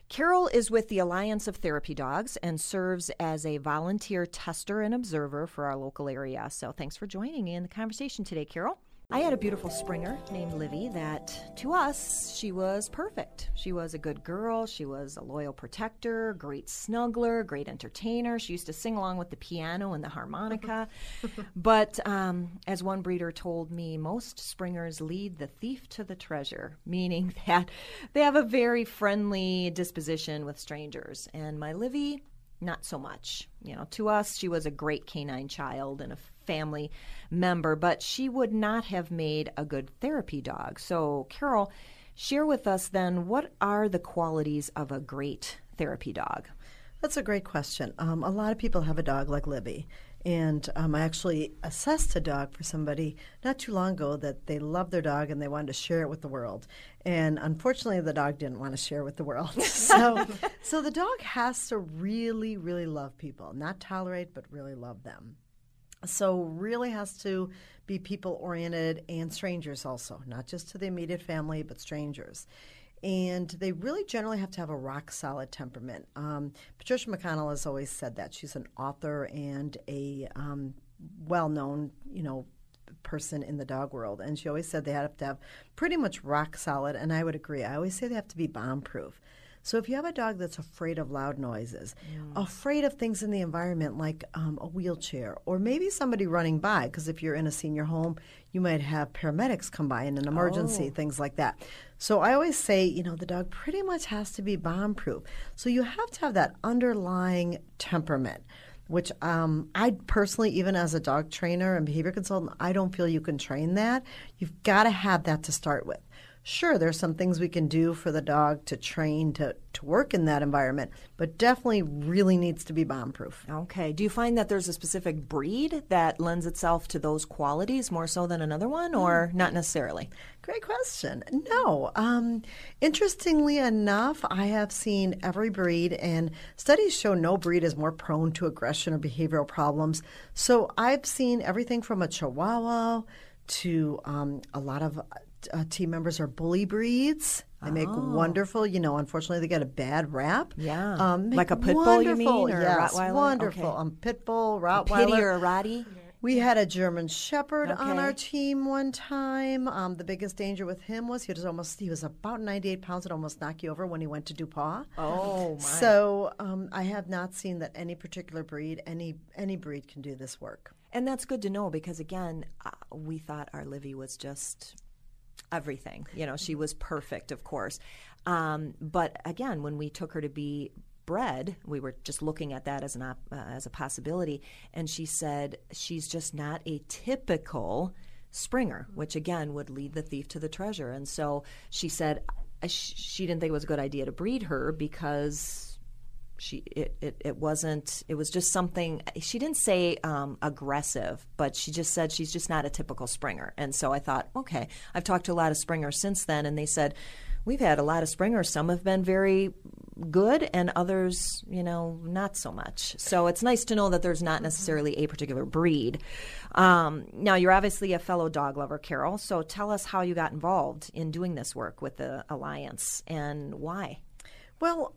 Carol 0.10 0.48
is 0.48 0.72
with 0.72 0.90
the 0.90 0.98
Alliance 0.98 1.48
of 1.48 1.58
Therapy 1.58 1.94
Dogs 1.94 2.36
and 2.38 2.60
serves 2.60 3.12
as 3.20 3.46
a 3.46 3.58
volunteer 3.58 4.26
tester 4.26 4.82
and 4.82 4.92
observer 4.92 5.46
for 5.46 5.66
our 5.66 5.76
local 5.76 6.10
area. 6.10 6.48
So 6.50 6.72
thanks 6.72 6.98
for 6.98 7.06
joining 7.06 7.44
me 7.44 7.54
in 7.54 7.62
the 7.62 7.70
conversation 7.70 8.26
today, 8.26 8.44
Carol. 8.44 8.80
I 9.12 9.22
had 9.22 9.34
a 9.34 9.38
beautiful 9.38 9.72
Springer 9.72 10.20
named 10.32 10.54
Livy 10.54 10.88
that 10.90 11.56
to 11.58 11.74
us, 11.74 12.32
she 12.38 12.52
was 12.52 12.90
perfect. 12.90 13.50
She 13.56 13.72
was 13.72 13.96
a 13.96 13.98
good 13.98 14.24
girl. 14.24 14.68
She 14.68 14.86
was 14.86 15.18
a 15.18 15.24
loyal 15.24 15.52
protector, 15.52 16.36
great 16.36 16.68
snuggler, 16.68 17.44
great 17.44 17.68
entertainer. 17.68 18.38
She 18.38 18.54
used 18.54 18.68
to 18.68 18.74
sing 18.74 18.98
along 18.98 19.18
with 19.18 19.32
the 19.32 19.36
piano 19.38 19.94
and 19.94 20.04
the 20.04 20.10
harmonica. 20.10 20.88
but 21.56 22.00
um, 22.08 22.60
as 22.68 22.84
one 22.84 23.02
breeder 23.02 23.32
told 23.32 23.72
me, 23.72 23.98
most 23.98 24.38
Springers 24.38 25.02
lead 25.02 25.40
the 25.40 25.48
thief 25.48 25.90
to 25.90 26.04
the 26.04 26.16
treasure, 26.16 26.78
meaning 26.86 27.34
that 27.48 27.72
they 28.14 28.22
have 28.22 28.36
a 28.36 28.44
very 28.44 28.86
friendly 28.86 29.72
disposition 29.72 30.46
with 30.46 30.60
strangers. 30.60 31.28
And 31.34 31.60
my 31.60 31.74
Livy, 31.74 32.22
not 32.62 32.86
so 32.86 33.00
much. 33.00 33.50
You 33.64 33.76
know, 33.76 33.88
to 33.92 34.10
us, 34.10 34.38
she 34.38 34.50
was 34.50 34.68
a 34.68 34.72
great 34.72 35.08
canine 35.08 35.48
child 35.48 36.00
and 36.00 36.14
a 36.14 36.18
family 36.50 36.90
member, 37.30 37.76
but 37.76 38.02
she 38.02 38.28
would 38.28 38.52
not 38.52 38.86
have 38.86 39.12
made 39.12 39.52
a 39.56 39.64
good 39.64 39.92
therapy 40.02 40.42
dog. 40.42 40.80
So, 40.80 41.28
Carol, 41.30 41.72
share 42.16 42.44
with 42.44 42.66
us 42.66 42.88
then 42.88 43.28
what 43.28 43.54
are 43.62 43.88
the 43.88 44.00
qualities 44.00 44.70
of 44.76 44.92
a 44.92 45.00
great 45.00 45.60
therapy 45.78 46.12
dog? 46.12 46.48
That's 47.02 47.18
a 47.18 47.22
great 47.22 47.44
question. 47.44 47.94
Um, 48.00 48.24
a 48.24 48.32
lot 48.32 48.52
of 48.52 48.58
people 48.58 48.82
have 48.82 48.98
a 48.98 49.04
dog 49.04 49.30
like 49.30 49.46
Libby. 49.46 49.88
And 50.26 50.68
um, 50.76 50.96
I 50.96 51.02
actually 51.02 51.54
assessed 51.64 52.16
a 52.16 52.20
dog 52.20 52.52
for 52.52 52.64
somebody 52.64 53.16
not 53.46 53.60
too 53.60 53.72
long 53.72 53.94
ago 53.94 54.18
that 54.18 54.48
they 54.48 54.58
loved 54.58 54.92
their 54.92 55.04
dog 55.04 55.30
and 55.30 55.40
they 55.40 55.48
wanted 55.48 55.68
to 55.68 55.74
share 55.74 56.02
it 56.02 56.10
with 56.10 56.22
the 56.22 56.28
world. 56.28 56.68
And 57.06 57.38
unfortunately, 57.40 58.02
the 58.02 58.12
dog 58.12 58.40
didn't 58.40 58.60
want 58.60 58.72
to 58.72 58.78
share 58.78 59.04
with 59.04 59.18
the 59.18 59.24
world. 59.24 59.54
so, 59.64 60.26
so 60.64 60.82
the 60.82 60.92
dog 60.92 61.22
has 61.22 61.70
to 61.70 61.78
really, 61.78 62.58
really 62.58 62.88
love 62.88 63.18
people, 63.20 63.54
not 63.54 63.80
tolerate, 63.80 64.34
but 64.34 64.46
really 64.50 64.76
love 64.76 65.04
them. 65.04 65.38
So, 66.06 66.44
really 66.44 66.92
has 66.92 67.18
to 67.20 67.50
be 67.86 68.00
people 68.00 68.38
oriented 68.42 69.04
and 69.10 69.34
strangers 69.34 69.86
also, 69.86 70.22
not 70.28 70.48
just 70.48 70.70
to 70.70 70.78
the 70.78 70.86
immediate 70.86 71.22
family, 71.22 71.64
but 71.64 71.82
strangers. 71.82 72.48
And 73.04 73.50
they 73.50 73.72
really 73.72 74.04
generally 74.04 74.40
have 74.40 74.52
to 74.52 74.60
have 74.60 74.70
a 74.70 74.76
rock 74.76 75.12
solid 75.12 75.52
temperament. 75.52 76.08
Um, 76.16 76.54
Patricia 76.78 77.10
McConnell 77.10 77.50
has 77.50 77.66
always 77.66 77.90
said 77.90 78.16
that. 78.18 78.34
She's 78.34 78.56
an 78.56 78.68
author 78.78 79.30
and 79.34 79.78
a 79.88 80.28
um, 80.36 80.74
well 81.26 81.50
known, 81.50 81.92
you 82.12 82.24
know, 82.24 82.46
person 83.04 83.44
in 83.44 83.58
the 83.58 83.66
dog 83.66 83.94
world. 83.94 84.20
And 84.20 84.38
she 84.38 84.50
always 84.50 84.68
said 84.68 84.84
they 84.84 84.92
have 84.92 85.16
to 85.18 85.26
have 85.26 85.38
pretty 85.76 85.96
much 85.98 86.24
rock 86.24 86.58
solid. 86.58 86.96
And 86.96 87.14
I 87.14 87.24
would 87.24 87.36
agree. 87.36 87.64
I 87.64 87.76
always 87.76 87.96
say 87.96 88.08
they 88.08 88.16
have 88.16 88.28
to 88.30 88.38
be 88.38 88.48
bomb 88.48 88.82
proof. 88.82 89.22
So 89.62 89.78
if 89.78 89.90
you 89.90 89.96
have 89.96 90.06
a 90.06 90.12
dog 90.12 90.38
that's 90.38 90.58
afraid 90.58 90.98
of 90.98 91.12
loud 91.12 91.38
noises, 91.38 91.94
afraid 92.36 92.86
of 92.86 92.94
things 92.94 93.22
in 93.22 93.30
the 93.30 93.42
environment 93.42 93.98
like 93.98 94.24
um, 94.34 94.58
a 94.62 94.68
wheelchair, 94.68 95.38
or 95.46 95.60
maybe 95.60 95.90
somebody 95.90 96.26
running 96.28 96.60
by, 96.60 96.86
because 96.86 97.08
if 97.08 97.22
you're 97.22 97.36
in 97.36 97.46
a 97.46 97.52
senior 97.52 97.84
home, 97.84 98.18
you 98.52 98.62
might 98.62 98.82
have 98.82 99.14
paramedics 99.14 99.72
come 99.72 99.88
by 99.88 100.04
in 100.04 100.18
an 100.18 100.28
emergency, 100.28 100.90
things 100.90 101.20
like 101.20 101.36
that. 101.36 101.60
So 101.98 102.22
I 102.22 102.34
always 102.34 102.58
say, 102.58 102.86
you 102.86 103.04
know, 103.04 103.16
the 103.16 103.26
dog 103.26 103.50
pretty 103.52 103.82
much 103.82 104.06
has 104.06 104.32
to 104.34 104.42
be 104.42 104.56
bomb 104.56 104.96
proof. 104.96 105.24
So 105.56 105.70
you 105.70 105.84
have 105.84 106.12
to 106.12 106.20
have 106.22 106.34
that 106.36 106.56
underlying 106.64 107.60
temperament 107.78 108.44
which 108.90 109.12
um, 109.22 109.70
I 109.76 109.92
personally, 110.08 110.50
even 110.50 110.76
as 110.76 110.96
a 110.96 111.00
dog 111.00 111.30
trainer 111.30 111.78
and 111.78 111.86
behavior 111.86 112.12
consultant, 112.12 112.54
I 112.60 112.74
don't 112.74 112.94
feel 112.94 113.08
you 113.08 113.22
can 113.22 113.38
train 113.38 113.76
that. 113.76 114.04
You've 114.40 114.64
got 114.64 114.84
to 114.86 114.90
have 114.90 115.26
that 115.26 115.44
to 115.44 115.52
start 115.52 115.86
with. 115.86 116.00
Sure, 116.50 116.78
there's 116.78 116.98
some 116.98 117.14
things 117.14 117.40
we 117.40 117.48
can 117.48 117.68
do 117.68 117.94
for 117.94 118.12
the 118.12 118.22
dog 118.22 118.66
to 118.66 118.76
train 118.76 119.32
to, 119.34 119.56
to 119.72 119.86
work 119.86 120.14
in 120.14 120.26
that 120.26 120.42
environment, 120.42 120.92
but 121.16 121.38
definitely 121.38 121.84
really 121.84 122.38
needs 122.38 122.64
to 122.64 122.74
be 122.74 122.84
bomb 122.84 123.12
proof. 123.12 123.46
Okay. 123.50 123.94
Do 123.94 124.04
you 124.04 124.10
find 124.10 124.38
that 124.38 124.50
there's 124.50 124.68
a 124.68 124.74
specific 124.74 125.30
breed 125.30 125.84
that 125.90 126.20
lends 126.20 126.48
itself 126.48 126.88
to 126.90 127.00
those 127.00 127.24
qualities 127.24 127.92
more 127.92 128.08
so 128.08 128.26
than 128.26 128.42
another 128.42 128.68
one, 128.68 128.96
or 128.96 129.32
not 129.34 129.54
necessarily? 129.54 130.10
Great 130.42 130.64
question. 130.64 131.24
No. 131.52 131.92
Um, 131.96 132.42
interestingly 132.82 133.60
enough, 133.60 134.26
I 134.30 134.48
have 134.48 134.72
seen 134.72 135.20
every 135.22 135.50
breed, 135.50 135.94
and 135.94 136.32
studies 136.56 136.98
show 136.98 137.14
no 137.14 137.38
breed 137.38 137.64
is 137.64 137.78
more 137.78 137.92
prone 137.92 138.32
to 138.34 138.48
aggression 138.48 138.94
or 138.94 139.00
behavioral 139.00 139.48
problems. 139.48 140.02
So 140.34 140.72
I've 140.78 141.06
seen 141.06 141.44
everything 141.44 141.84
from 141.84 142.02
a 142.02 142.08
Chihuahua 142.08 143.04
to 143.48 144.00
um, 144.06 144.42
a 144.54 144.60
lot 144.60 144.82
of 144.82 145.00
uh, 145.54 145.64
team 145.70 145.90
members 145.90 146.20
are 146.20 146.28
bully 146.28 146.66
breeds. 146.66 147.44
They 147.62 147.72
make 147.72 147.90
wonderful, 147.92 148.66
you 148.66 148.80
know, 148.80 148.98
unfortunately 148.98 149.42
they 149.42 149.50
get 149.50 149.62
a 149.62 149.66
bad 149.66 150.14
rap. 150.14 150.54
Oh. 150.58 150.62
Yeah. 150.62 150.96
Um, 150.96 151.30
Like 151.32 151.52
a 151.52 151.58
pit 151.58 151.74
bull, 151.74 152.02
you 152.02 152.16
mean, 152.16 152.28
or 152.30 152.60
a 152.60 152.64
yes, 152.64 152.94
Rottweiler? 152.94 153.14
Wonderful. 153.14 153.66
Okay. 153.66 153.78
Um, 153.78 153.92
pit 154.00 154.26
bull, 154.26 154.62
Rottweiler. 154.62 155.08
Pity 155.08 155.22
or 155.22 155.32
a 155.32 155.40
Rottie? 155.40 155.86
We 156.22 156.38
had 156.38 156.58
a 156.58 156.66
German 156.66 157.08
Shepherd 157.08 157.72
on 157.72 157.98
our 157.98 158.12
team 158.12 158.66
one 158.66 158.92
time. 158.92 159.70
Um, 159.70 159.96
the 159.96 160.04
biggest 160.04 160.36
danger 160.36 160.66
with 160.66 160.82
him 160.82 161.08
was 161.08 161.24
he 161.24 161.32
was 161.32 161.46
almost 161.46 161.80
he 161.80 161.90
was 161.90 162.04
about 162.04 162.42
98 162.42 162.82
pounds 162.82 163.06
and 163.06 163.14
almost 163.14 163.40
knock 163.40 163.64
you 163.64 163.72
over 163.72 163.88
when 163.88 164.02
he 164.02 164.08
went 164.08 164.26
to 164.26 164.34
do 164.34 164.46
paw. 164.46 164.84
Oh, 164.98 165.56
my. 165.56 165.62
So 165.62 166.34
um, 166.40 166.68
I 166.74 166.84
have 166.84 167.08
not 167.08 167.34
seen 167.34 167.60
that 167.60 167.72
any 167.74 167.96
particular 167.96 168.44
breed, 168.44 168.82
any 168.86 169.16
any 169.36 169.56
breed 169.56 169.88
can 169.88 170.02
do 170.02 170.14
this 170.14 170.42
work. 170.42 170.76
And 170.92 171.08
that's 171.08 171.24
good 171.24 171.42
to 171.44 171.50
know 171.50 171.70
because, 171.70 172.00
again, 172.02 172.46
uh, 172.66 172.72
we 172.94 173.18
thought 173.20 173.50
our 173.54 173.64
Livy 173.64 173.94
was 173.96 174.18
just 174.18 174.76
everything. 175.52 176.08
You 176.14 176.26
know, 176.26 176.38
she 176.38 176.56
was 176.56 176.74
perfect, 176.74 177.32
of 177.32 177.44
course. 177.44 177.80
Um, 178.26 178.74
but 178.82 179.22
again, 179.26 179.64
when 179.64 179.78
we 179.78 179.90
took 179.90 180.14
her 180.14 180.22
to 180.22 180.30
be 180.30 180.72
bred, 181.06 181.56
we 181.66 181.80
were 181.80 181.96
just 182.04 182.22
looking 182.22 182.54
at 182.54 182.66
that 182.66 182.84
as 182.84 182.96
an 182.96 183.02
op- 183.02 183.20
uh, 183.32 183.36
as 183.36 183.66
a 183.66 183.70
possibility, 183.70 184.42
and 184.74 184.90
she 184.90 185.06
said 185.06 185.58
she's 185.72 186.08
just 186.08 186.34
not 186.34 186.62
a 186.66 186.82
typical 186.88 187.94
Springer, 188.32 188.88
which 188.94 189.16
again 189.16 189.54
would 189.56 189.70
lead 189.72 189.94
the 189.94 190.04
thief 190.04 190.28
to 190.30 190.40
the 190.40 190.50
treasure. 190.50 190.92
And 190.92 191.08
so 191.08 191.44
she 191.72 191.90
said 191.90 192.24
she 192.68 193.26
didn't 193.26 193.42
think 193.42 193.50
it 193.50 193.54
was 193.54 193.64
a 193.64 193.68
good 193.68 193.80
idea 193.80 194.06
to 194.06 194.12
breed 194.12 194.44
her 194.44 194.72
because 194.72 195.69
she 196.40 196.64
it, 196.66 196.96
it, 197.02 197.22
it 197.22 197.38
wasn't 197.38 198.04
it 198.08 198.16
was 198.16 198.30
just 198.30 198.52
something 198.52 199.02
she 199.20 199.40
didn't 199.40 199.58
say 199.58 199.98
um, 200.04 200.38
aggressive 200.42 201.26
but 201.38 201.56
she 201.56 201.72
just 201.72 201.94
said 201.94 202.12
she's 202.12 202.32
just 202.32 202.50
not 202.50 202.66
a 202.66 202.70
typical 202.70 203.08
springer. 203.08 203.54
And 203.58 203.74
so 203.74 203.92
i 203.92 204.00
thought 204.00 204.30
okay 204.36 204.68
i've 204.94 205.04
talked 205.04 205.26
to 205.26 205.32
a 205.32 205.34
lot 205.34 205.52
of 205.52 205.58
springers 205.58 206.00
since 206.00 206.26
then 206.26 206.46
and 206.46 206.58
they 206.58 206.66
said 206.66 206.96
we've 207.46 207.60
had 207.60 207.80
a 207.80 207.84
lot 207.84 208.04
of 208.04 208.10
springers. 208.10 208.50
Some 208.50 208.70
have 208.70 208.84
been 208.84 209.04
very 209.04 209.54
good 210.12 210.50
and 210.54 210.72
others 210.76 211.44
you 211.50 211.64
know 211.64 212.00
not 212.04 212.38
so 212.38 212.52
much. 212.52 212.96
So 213.00 213.28
it's 213.28 213.44
nice 213.44 213.66
to 213.66 213.76
know 213.76 213.90
that 213.90 214.02
there's 214.02 214.24
not 214.24 214.42
necessarily 214.42 214.98
a 215.00 215.08
particular 215.08 215.46
breed. 215.46 216.02
Um, 216.56 217.08
now 217.14 217.36
you're 217.36 217.52
obviously 217.52 217.94
a 217.94 218.00
fellow 218.00 218.30
dog 218.30 218.58
lover 218.58 218.78
carol 218.78 219.18
so 219.18 219.42
tell 219.42 219.72
us 219.72 219.86
how 219.86 220.02
you 220.02 220.16
got 220.16 220.32
involved 220.32 220.90
in 220.94 221.12
doing 221.12 221.36
this 221.36 221.56
work 221.56 221.82
with 221.82 221.98
the 221.98 222.24
alliance 222.30 223.04
and 223.08 223.56
why. 223.56 224.00
Well, 224.62 224.94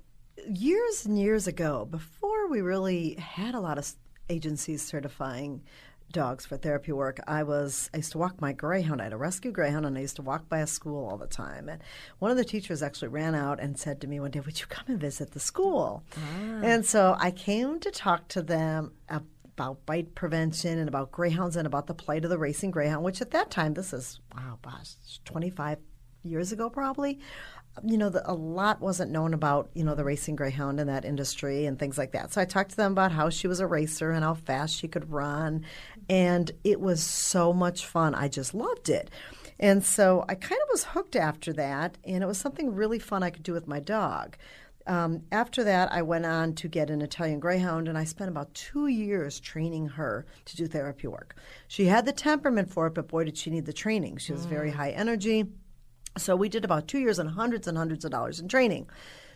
years 0.48 1.06
and 1.06 1.18
years 1.18 1.46
ago, 1.46 1.86
before 1.90 2.48
we 2.48 2.60
really 2.60 3.14
had 3.14 3.54
a 3.54 3.60
lot 3.60 3.78
of 3.78 3.90
agencies 4.28 4.82
certifying 4.82 5.62
dogs 6.12 6.44
for 6.44 6.56
therapy 6.56 6.92
work, 6.92 7.20
I 7.26 7.42
was 7.42 7.90
I 7.94 7.98
used 7.98 8.12
to 8.12 8.18
walk 8.18 8.40
my 8.40 8.52
greyhound. 8.52 9.00
I 9.00 9.04
had 9.04 9.12
a 9.12 9.16
rescue 9.16 9.50
greyhound, 9.50 9.86
and 9.86 9.96
I 9.96 10.02
used 10.02 10.16
to 10.16 10.22
walk 10.22 10.48
by 10.48 10.58
a 10.58 10.66
school 10.66 11.08
all 11.08 11.16
the 11.16 11.26
time. 11.26 11.68
And 11.68 11.82
one 12.18 12.30
of 12.30 12.36
the 12.36 12.44
teachers 12.44 12.82
actually 12.82 13.08
ran 13.08 13.34
out 13.34 13.60
and 13.60 13.78
said 13.78 14.00
to 14.02 14.06
me 14.06 14.20
one 14.20 14.30
day, 14.30 14.40
"Would 14.40 14.60
you 14.60 14.66
come 14.66 14.84
and 14.88 15.00
visit 15.00 15.32
the 15.32 15.40
school?" 15.40 16.04
Ah. 16.16 16.60
And 16.62 16.84
so 16.84 17.16
I 17.18 17.30
came 17.30 17.80
to 17.80 17.90
talk 17.90 18.28
to 18.28 18.42
them 18.42 18.92
about 19.08 19.84
bite 19.86 20.14
prevention 20.14 20.78
and 20.78 20.88
about 20.88 21.12
greyhounds 21.12 21.56
and 21.56 21.66
about 21.66 21.86
the 21.86 21.94
plight 21.94 22.24
of 22.24 22.30
the 22.30 22.38
racing 22.38 22.70
greyhound, 22.70 23.04
which 23.04 23.22
at 23.22 23.30
that 23.30 23.50
time, 23.50 23.74
this 23.74 23.92
is 23.92 24.20
wow, 24.34 24.58
gosh, 24.62 24.94
twenty 25.24 25.50
five 25.50 25.78
years 26.24 26.52
ago 26.52 26.70
probably 26.70 27.18
you 27.84 27.96
know, 27.96 28.10
the, 28.10 28.28
a 28.30 28.34
lot 28.34 28.80
wasn't 28.80 29.10
known 29.10 29.32
about, 29.34 29.70
you 29.74 29.82
know, 29.82 29.94
the 29.94 30.04
racing 30.04 30.36
greyhound 30.36 30.78
in 30.78 30.86
that 30.88 31.04
industry 31.04 31.64
and 31.64 31.78
things 31.78 31.96
like 31.96 32.12
that. 32.12 32.32
So 32.32 32.40
I 32.40 32.44
talked 32.44 32.70
to 32.70 32.76
them 32.76 32.92
about 32.92 33.12
how 33.12 33.30
she 33.30 33.48
was 33.48 33.60
a 33.60 33.66
racer 33.66 34.10
and 34.10 34.22
how 34.22 34.34
fast 34.34 34.76
she 34.76 34.88
could 34.88 35.10
run. 35.10 35.64
And 36.08 36.50
it 36.64 36.80
was 36.80 37.02
so 37.02 37.52
much 37.52 37.86
fun. 37.86 38.14
I 38.14 38.28
just 38.28 38.52
loved 38.52 38.88
it. 38.88 39.10
And 39.58 39.84
so 39.84 40.24
I 40.28 40.34
kind 40.34 40.60
of 40.60 40.68
was 40.70 40.84
hooked 40.84 41.16
after 41.16 41.52
that. 41.54 41.96
And 42.04 42.22
it 42.22 42.26
was 42.26 42.38
something 42.38 42.74
really 42.74 42.98
fun 42.98 43.22
I 43.22 43.30
could 43.30 43.42
do 43.42 43.52
with 43.54 43.66
my 43.66 43.80
dog. 43.80 44.36
Um, 44.86 45.22
after 45.30 45.64
that, 45.64 45.92
I 45.92 46.02
went 46.02 46.26
on 46.26 46.54
to 46.56 46.68
get 46.68 46.90
an 46.90 47.02
Italian 47.02 47.38
Greyhound, 47.38 47.88
and 47.88 47.96
I 47.96 48.04
spent 48.04 48.30
about 48.30 48.52
two 48.52 48.88
years 48.88 49.38
training 49.38 49.86
her 49.90 50.26
to 50.44 50.56
do 50.56 50.66
therapy 50.66 51.06
work. 51.06 51.36
She 51.68 51.86
had 51.86 52.04
the 52.04 52.12
temperament 52.12 52.70
for 52.70 52.88
it, 52.88 52.94
but 52.94 53.08
boy, 53.08 53.24
did 53.24 53.38
she 53.38 53.50
need 53.50 53.66
the 53.66 53.72
training. 53.72 54.16
She 54.16 54.32
was 54.32 54.44
very 54.44 54.72
high 54.72 54.90
energy. 54.90 55.46
So 56.16 56.36
we 56.36 56.48
did 56.48 56.64
about 56.64 56.88
two 56.88 56.98
years 56.98 57.18
and 57.18 57.30
hundreds 57.30 57.66
and 57.66 57.76
hundreds 57.78 58.04
of 58.04 58.10
dollars 58.10 58.40
in 58.40 58.48
training. 58.48 58.88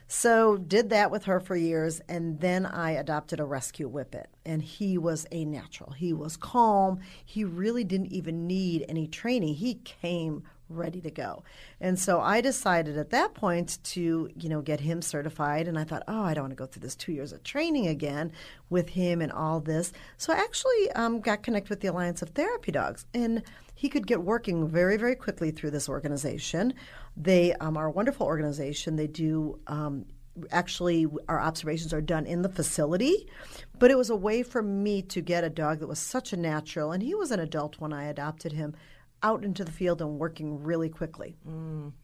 So 0.09 0.57
did 0.57 0.91
that 0.91 1.11
with 1.11 1.25
her 1.25 1.41
for 1.41 1.57
years, 1.57 2.01
and 2.09 2.39
then 2.39 2.65
I 2.65 2.93
adopted 2.93 3.41
a 3.41 3.45
rescue 3.45 3.89
whippet, 3.89 4.29
and 4.45 4.63
he 4.63 4.99
was 4.99 5.27
a 5.33 5.45
natural. 5.45 5.91
He 5.91 6.13
was 6.13 6.37
calm. 6.37 7.01
He 7.25 7.43
really 7.43 7.83
didn't 7.83 8.13
even 8.13 8.47
need 8.47 8.85
any 8.89 9.09
training. 9.09 9.55
He 9.55 9.75
came 9.75 10.45
ready 10.69 11.01
to 11.01 11.11
go. 11.11 11.43
And 11.81 11.99
so 11.99 12.21
I 12.21 12.41
decided 12.41 12.97
at 12.99 13.11
that 13.11 13.35
point 13.35 13.79
to, 13.85 14.31
you 14.37 14.49
know, 14.49 14.63
get 14.63 14.81
him 14.81 15.01
certified 15.01 15.69
and 15.69 15.79
I 15.79 15.85
thought, 15.85 16.03
"Oh, 16.09 16.23
I 16.23 16.35
don't 16.35 16.45
want 16.45 16.53
to 16.53 16.57
go 16.57 16.67
through 16.67 16.83
this 16.83 16.97
2 16.97 17.13
years 17.13 17.33
of 17.33 17.45
training 17.45 17.87
again 17.87 18.33
with 18.69 18.91
him 18.91 19.21
and 19.21 19.31
all 19.31 19.61
this." 19.61 19.93
So 20.17 20.33
I 20.33 20.37
actually 20.39 20.91
um, 20.93 21.21
got 21.21 21.43
connected 21.43 21.71
with 21.71 21.81
the 21.81 21.89
Alliance 21.89 22.21
of 22.23 22.31
Therapy 22.31 22.73
Dogs 22.73 23.07
and 23.15 23.43
he 23.77 23.89
could 23.89 24.07
get 24.07 24.23
working 24.25 24.67
very, 24.67 24.97
very 24.97 25.15
quickly 25.15 25.53
through 25.53 25.71
this 25.71 25.89
organization. 25.89 26.75
They 27.17 27.53
um, 27.55 27.77
are 27.77 27.87
a 27.87 27.91
wonderful 27.93 28.27
organization. 28.27 28.97
They 28.97 29.07
do 29.07 29.61
um, 29.69 30.07
actually 30.51 31.07
our 31.29 31.41
observations 31.41 31.93
are 31.93 32.01
done 32.01 32.27
in 32.27 32.43
the 32.43 32.49
facility, 32.49 33.29
but 33.79 33.91
it 33.91 33.97
was 33.97 34.11
a 34.11 34.17
way 34.17 34.43
for 34.43 34.63
me 34.63 35.03
to 35.03 35.21
get 35.21 35.45
a 35.45 35.51
dog 35.51 35.79
that 35.81 35.87
was 35.87 36.01
such 36.01 36.33
a 36.33 36.37
natural, 36.37 36.91
and 36.91 37.03
he 37.03 37.15
was 37.15 37.31
an 37.31 37.39
adult 37.39 37.79
when 37.79 37.93
I 37.93 38.07
adopted 38.07 38.53
him. 38.53 38.75
Out 39.23 39.45
into 39.45 39.65
the 39.65 39.73
field 39.73 40.03
and 40.03 40.19
working 40.19 40.63
really 40.63 40.91
quickly. 40.91 41.37